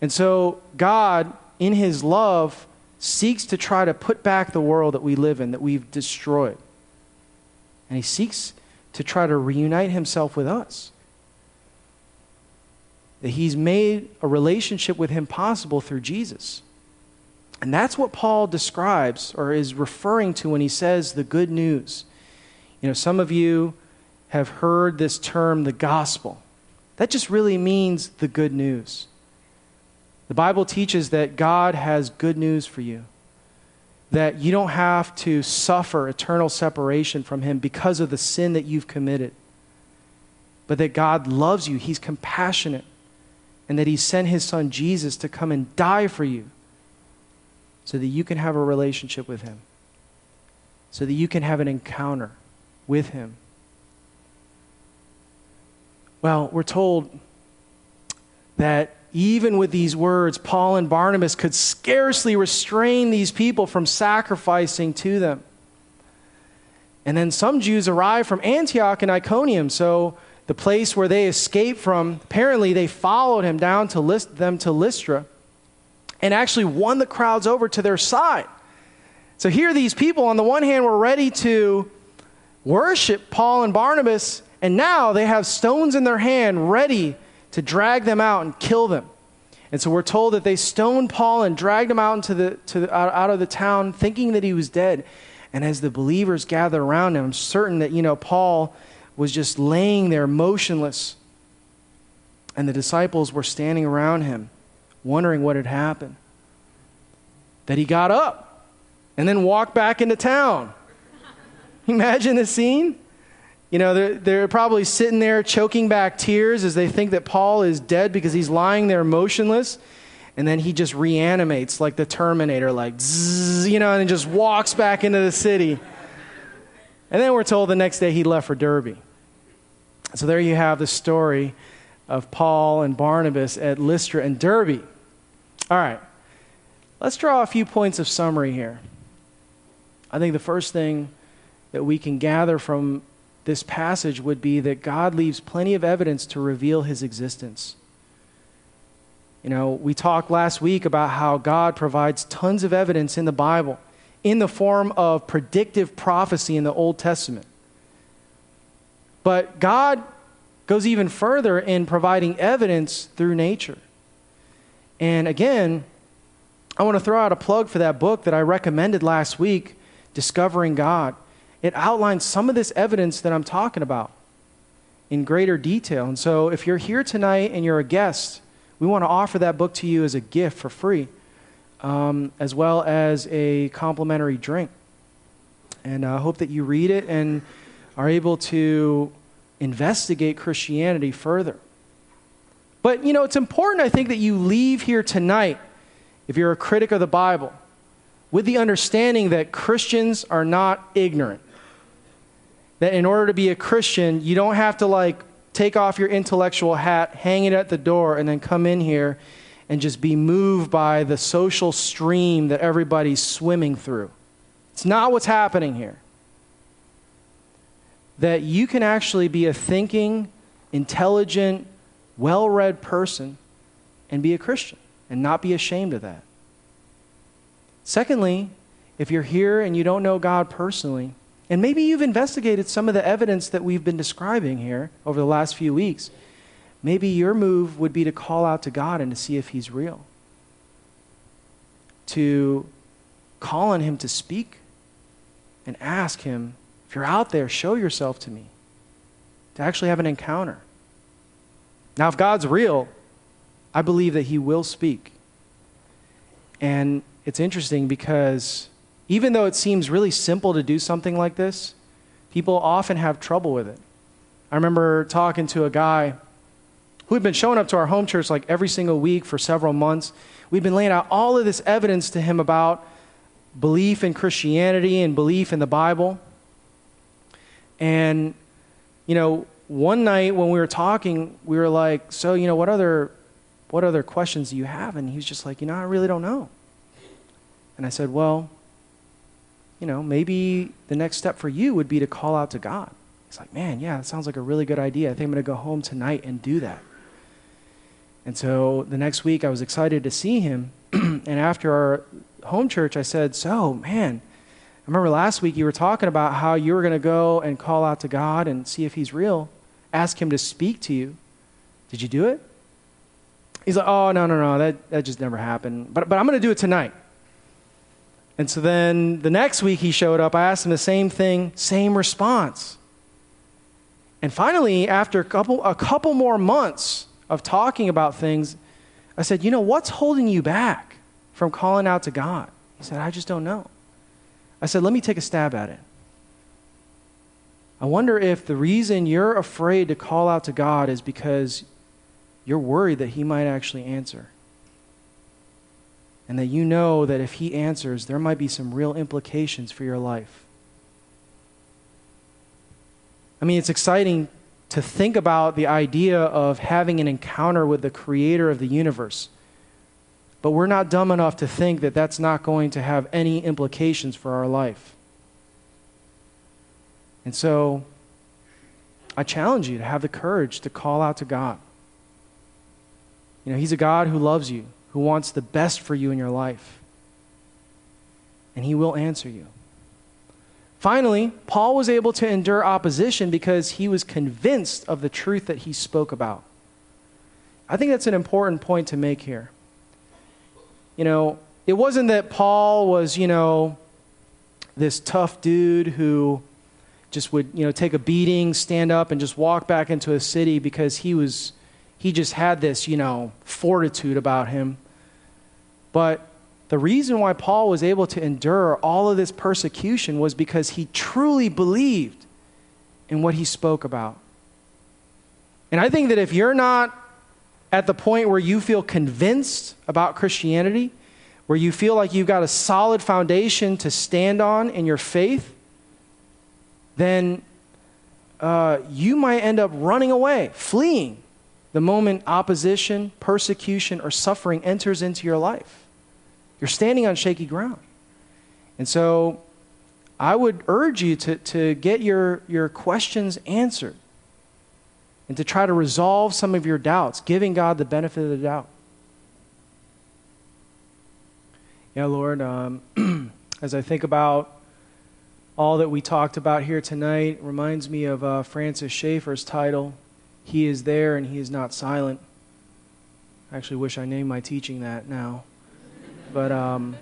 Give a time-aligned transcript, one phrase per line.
[0.00, 2.66] And so God in his love,
[2.98, 6.58] seeks to try to put back the world that we live in, that we've destroyed.
[7.88, 8.54] And he seeks
[8.94, 10.90] to try to reunite himself with us.
[13.22, 16.62] That he's made a relationship with him possible through Jesus.
[17.60, 22.04] And that's what Paul describes or is referring to when he says the good news.
[22.80, 23.74] You know, some of you
[24.28, 26.42] have heard this term, the gospel.
[26.96, 29.06] That just really means the good news.
[30.28, 33.04] The Bible teaches that God has good news for you,
[34.10, 38.64] that you don't have to suffer eternal separation from Him because of the sin that
[38.64, 39.32] you've committed,
[40.66, 42.84] but that God loves you, He's compassionate,
[43.68, 46.48] and that He sent His Son Jesus to come and die for you
[47.84, 49.58] so that you can have a relationship with Him,
[50.90, 52.30] so that you can have an encounter
[52.86, 53.36] with Him.
[56.24, 57.10] Well, we're told
[58.56, 64.94] that even with these words, Paul and Barnabas could scarcely restrain these people from sacrificing
[64.94, 65.42] to them.
[67.04, 70.16] And then some Jews arrived from Antioch and Iconium, so
[70.46, 74.72] the place where they escaped from, apparently they followed him down to list them to
[74.72, 75.26] Lystra
[76.22, 78.46] and actually won the crowds over to their side.
[79.36, 81.90] So here these people on the one hand were ready to
[82.64, 87.16] worship Paul and Barnabas, and now they have stones in their hand ready
[87.50, 89.06] to drag them out and kill them.
[89.70, 92.80] And so we're told that they stoned Paul and dragged him out, into the, to
[92.80, 95.04] the, out, of the town, thinking that he was dead.
[95.52, 98.74] And as the believers gathered around him, I'm certain that, you know, Paul
[99.18, 101.16] was just laying there motionless.
[102.56, 104.48] And the disciples were standing around him,
[105.04, 106.16] wondering what had happened.
[107.66, 108.66] That he got up
[109.18, 110.72] and then walked back into town.
[111.86, 112.98] Imagine the scene.
[113.74, 117.64] You know, they're, they're probably sitting there choking back tears as they think that Paul
[117.64, 119.78] is dead because he's lying there motionless.
[120.36, 124.74] And then he just reanimates like the Terminator, like, zzz, you know, and just walks
[124.74, 125.72] back into the city.
[127.10, 128.96] And then we're told the next day he left for Derbe.
[130.14, 131.52] So there you have the story
[132.08, 134.84] of Paul and Barnabas at Lystra and Derbe.
[135.68, 135.98] All right,
[137.00, 138.78] let's draw a few points of summary here.
[140.12, 141.08] I think the first thing
[141.72, 143.02] that we can gather from
[143.44, 147.76] this passage would be that God leaves plenty of evidence to reveal his existence.
[149.42, 153.32] You know, we talked last week about how God provides tons of evidence in the
[153.32, 153.78] Bible
[154.22, 157.46] in the form of predictive prophecy in the Old Testament.
[159.22, 160.02] But God
[160.66, 163.76] goes even further in providing evidence through nature.
[164.98, 165.84] And again,
[166.78, 169.76] I want to throw out a plug for that book that I recommended last week,
[170.14, 171.16] Discovering God.
[171.64, 174.10] It outlines some of this evidence that I'm talking about
[175.08, 176.04] in greater detail.
[176.04, 178.42] And so if you're here tonight and you're a guest,
[178.78, 181.08] we want to offer that book to you as a gift for free,
[181.80, 184.68] um, as well as a complimentary drink.
[185.84, 187.40] And I hope that you read it and
[187.96, 189.10] are able to
[189.58, 191.56] investigate Christianity further.
[192.82, 195.56] But, you know, it's important, I think, that you leave here tonight,
[196.28, 197.54] if you're a critic of the Bible,
[198.30, 201.40] with the understanding that Christians are not ignorant.
[202.80, 205.22] That in order to be a Christian, you don't have to, like,
[205.52, 209.18] take off your intellectual hat, hang it at the door, and then come in here
[209.68, 214.10] and just be moved by the social stream that everybody's swimming through.
[214.72, 215.98] It's not what's happening here.
[218.18, 220.28] That you can actually be a thinking,
[220.72, 221.66] intelligent,
[222.16, 223.38] well read person
[224.10, 226.22] and be a Christian and not be ashamed of that.
[227.84, 228.50] Secondly,
[228.98, 231.14] if you're here and you don't know God personally,
[231.50, 235.26] and maybe you've investigated some of the evidence that we've been describing here over the
[235.26, 236.10] last few weeks.
[236.82, 239.70] Maybe your move would be to call out to God and to see if He's
[239.70, 240.04] real.
[242.06, 242.66] To
[243.40, 244.58] call on Him to speak
[245.66, 246.54] and ask Him,
[246.88, 248.46] if you're out there, show yourself to me.
[249.56, 250.58] To actually have an encounter.
[251.96, 252.88] Now, if God's real,
[253.72, 255.12] I believe that He will speak.
[256.60, 258.68] And it's interesting because
[259.08, 261.74] even though it seems really simple to do something like this,
[262.32, 263.78] people often have trouble with it.
[264.50, 266.14] I remember talking to a guy
[267.06, 269.72] who had been showing up to our home church like every single week for several
[269.72, 270.12] months.
[270.50, 272.86] We'd been laying out all of this evidence to him about
[273.58, 276.18] belief in Christianity and belief in the Bible.
[277.78, 278.34] And,
[279.06, 282.68] you know, one night when we were talking, we were like, So, you know, what
[282.68, 283.10] other,
[283.70, 284.96] what other questions do you have?
[284.96, 286.48] And he was just like, You know, I really don't know.
[287.76, 288.50] And I said, Well,
[289.84, 292.90] you know, maybe the next step for you would be to call out to God.
[293.28, 295.10] He's like, man, yeah, that sounds like a really good idea.
[295.10, 296.78] I think I'm going to go home tonight and do that.
[298.24, 300.72] And so the next week, I was excited to see him.
[300.94, 302.02] and after our
[302.44, 306.54] home church, I said, so, man, I remember last week you were talking about how
[306.54, 309.50] you were going to go and call out to God and see if he's real,
[309.92, 311.14] ask him to speak to you.
[311.90, 312.40] Did you do it?
[313.66, 315.92] He's like, oh, no, no, no, that, that just never happened.
[315.92, 316.94] But, but I'm going to do it tonight.
[318.36, 320.34] And so then the next week he showed up.
[320.34, 322.78] I asked him the same thing, same response.
[324.20, 328.56] And finally, after a couple, a couple more months of talking about things,
[329.16, 330.96] I said, You know, what's holding you back
[331.32, 332.50] from calling out to God?
[332.78, 333.68] He said, I just don't know.
[334.60, 335.78] I said, Let me take a stab at it.
[337.80, 341.64] I wonder if the reason you're afraid to call out to God is because
[342.44, 344.28] you're worried that He might actually answer
[346.28, 349.84] and that you know that if He answers, there might be some real implications for
[349.84, 350.44] your life.
[353.42, 354.28] I mean, it's exciting
[354.70, 359.28] to think about the idea of having an encounter with the Creator of the universe.
[360.40, 364.16] But we're not dumb enough to think that that's not going to have any implications
[364.16, 364.94] for our life.
[367.24, 367.84] And so,
[369.16, 371.58] I challenge you to have the courage to call out to God.
[373.44, 376.18] You know, He's a God who loves you who wants the best for you in
[376.18, 376.78] your life.
[378.54, 379.46] And he will answer you.
[380.78, 385.58] Finally, Paul was able to endure opposition because he was convinced of the truth that
[385.58, 386.44] he spoke about.
[387.68, 389.50] I think that's an important point to make here.
[390.96, 393.76] You know, it wasn't that Paul was, you know,
[394.76, 396.40] this tough dude who
[397.10, 400.20] just would, you know, take a beating, stand up, and just walk back into a
[400.20, 401.52] city because he was,
[401.98, 404.76] he just had this, you know, fortitude about him.
[405.94, 406.26] But
[406.70, 410.88] the reason why Paul was able to endure all of this persecution was because he
[410.92, 412.26] truly believed
[413.08, 414.18] in what he spoke about.
[415.70, 416.92] And I think that if you're not
[417.70, 420.90] at the point where you feel convinced about Christianity,
[421.46, 425.54] where you feel like you've got a solid foundation to stand on in your faith,
[426.96, 427.40] then
[428.40, 431.18] uh, you might end up running away, fleeing
[431.72, 435.83] the moment opposition, persecution, or suffering enters into your life.
[436.60, 437.78] You're standing on shaky ground.
[438.78, 439.42] And so
[440.18, 443.96] I would urge you to, to get your, your questions answered
[445.28, 448.36] and to try to resolve some of your doubts, giving God the benefit of the
[448.36, 448.68] doubt.
[451.94, 452.82] Yeah, Lord, um,
[453.62, 454.50] as I think about
[455.56, 459.94] all that we talked about here tonight, reminds me of uh, Francis Schaeffer's title,
[460.44, 462.20] He is There and He is Not Silent.
[463.52, 465.44] I actually wish I named my teaching that now.
[466.34, 466.96] But, um,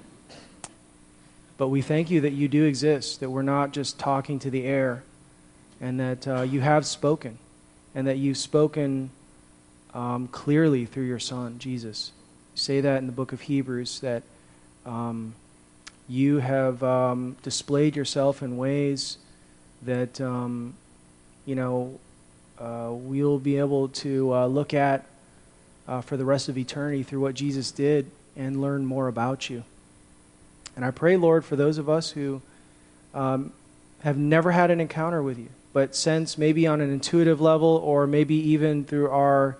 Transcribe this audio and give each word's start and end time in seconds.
but 1.56 1.68
we 1.68 1.80
thank 1.80 2.10
you 2.10 2.20
that 2.20 2.34
you 2.34 2.48
do 2.48 2.64
exist, 2.64 3.20
that 3.20 3.30
we're 3.30 3.40
not 3.40 3.72
just 3.72 3.98
talking 3.98 4.38
to 4.40 4.50
the 4.50 4.64
air, 4.64 5.04
and 5.80 5.98
that 5.98 6.28
uh, 6.28 6.42
you 6.42 6.60
have 6.60 6.84
spoken, 6.84 7.38
and 7.94 8.06
that 8.06 8.18
you've 8.18 8.36
spoken 8.36 9.08
um, 9.94 10.28
clearly 10.28 10.84
through 10.84 11.06
your 11.06 11.18
Son, 11.18 11.58
Jesus. 11.58 12.12
You 12.54 12.58
say 12.58 12.80
that 12.82 12.98
in 12.98 13.06
the 13.06 13.12
book 13.12 13.32
of 13.32 13.40
Hebrews, 13.40 14.00
that 14.00 14.22
um, 14.84 15.34
you 16.10 16.40
have 16.40 16.82
um, 16.82 17.38
displayed 17.42 17.96
yourself 17.96 18.42
in 18.42 18.58
ways 18.58 19.16
that, 19.80 20.20
um, 20.20 20.74
you 21.46 21.54
know, 21.54 21.98
uh, 22.58 22.90
we'll 22.90 23.38
be 23.38 23.56
able 23.56 23.88
to 23.88 24.34
uh, 24.34 24.46
look 24.46 24.74
at 24.74 25.06
uh, 25.88 26.02
for 26.02 26.18
the 26.18 26.24
rest 26.26 26.50
of 26.50 26.58
eternity 26.58 27.02
through 27.02 27.20
what 27.20 27.34
Jesus 27.34 27.70
did 27.70 28.10
and 28.36 28.60
learn 28.60 28.84
more 28.84 29.08
about 29.08 29.50
you. 29.50 29.64
And 30.74 30.84
I 30.84 30.90
pray, 30.90 31.16
Lord, 31.16 31.44
for 31.44 31.56
those 31.56 31.78
of 31.78 31.88
us 31.88 32.10
who 32.10 32.40
um, 33.14 33.52
have 34.00 34.16
never 34.16 34.52
had 34.52 34.70
an 34.70 34.80
encounter 34.80 35.22
with 35.22 35.38
you, 35.38 35.48
but 35.72 35.94
sense 35.94 36.38
maybe 36.38 36.66
on 36.66 36.80
an 36.80 36.90
intuitive 36.90 37.40
level 37.40 37.68
or 37.68 38.06
maybe 38.06 38.34
even 38.34 38.84
through 38.84 39.10
our 39.10 39.58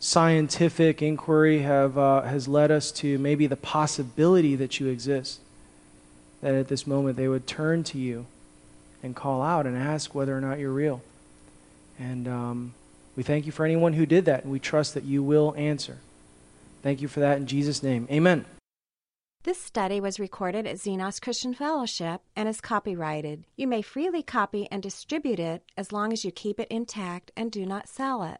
scientific 0.00 1.00
inquiry 1.00 1.60
have, 1.60 1.96
uh, 1.96 2.22
has 2.22 2.46
led 2.46 2.70
us 2.70 2.92
to 2.92 3.18
maybe 3.18 3.46
the 3.46 3.56
possibility 3.56 4.54
that 4.56 4.78
you 4.78 4.88
exist, 4.88 5.40
that 6.42 6.54
at 6.54 6.68
this 6.68 6.86
moment 6.86 7.16
they 7.16 7.28
would 7.28 7.46
turn 7.46 7.82
to 7.84 7.98
you 7.98 8.26
and 9.02 9.14
call 9.16 9.40
out 9.40 9.66
and 9.66 9.76
ask 9.76 10.14
whether 10.14 10.36
or 10.36 10.40
not 10.40 10.58
you're 10.58 10.72
real. 10.72 11.00
And 11.98 12.26
um, 12.26 12.74
we 13.16 13.22
thank 13.22 13.46
you 13.46 13.52
for 13.52 13.64
anyone 13.64 13.92
who 13.92 14.04
did 14.06 14.24
that, 14.24 14.42
and 14.42 14.52
we 14.52 14.58
trust 14.58 14.94
that 14.94 15.04
you 15.04 15.22
will 15.22 15.54
answer. 15.56 15.98
Thank 16.84 17.00
you 17.00 17.08
for 17.08 17.20
that 17.20 17.38
in 17.38 17.46
Jesus' 17.46 17.82
name. 17.82 18.06
Amen. 18.10 18.44
This 19.42 19.58
study 19.58 20.00
was 20.02 20.20
recorded 20.20 20.66
at 20.66 20.76
Xenos 20.76 21.18
Christian 21.18 21.54
Fellowship 21.54 22.20
and 22.36 22.46
is 22.46 22.60
copyrighted. 22.60 23.46
You 23.56 23.66
may 23.66 23.80
freely 23.80 24.22
copy 24.22 24.68
and 24.70 24.82
distribute 24.82 25.40
it 25.40 25.62
as 25.78 25.92
long 25.92 26.12
as 26.12 26.26
you 26.26 26.30
keep 26.30 26.60
it 26.60 26.68
intact 26.70 27.30
and 27.38 27.50
do 27.50 27.64
not 27.64 27.88
sell 27.88 28.22
it. 28.22 28.38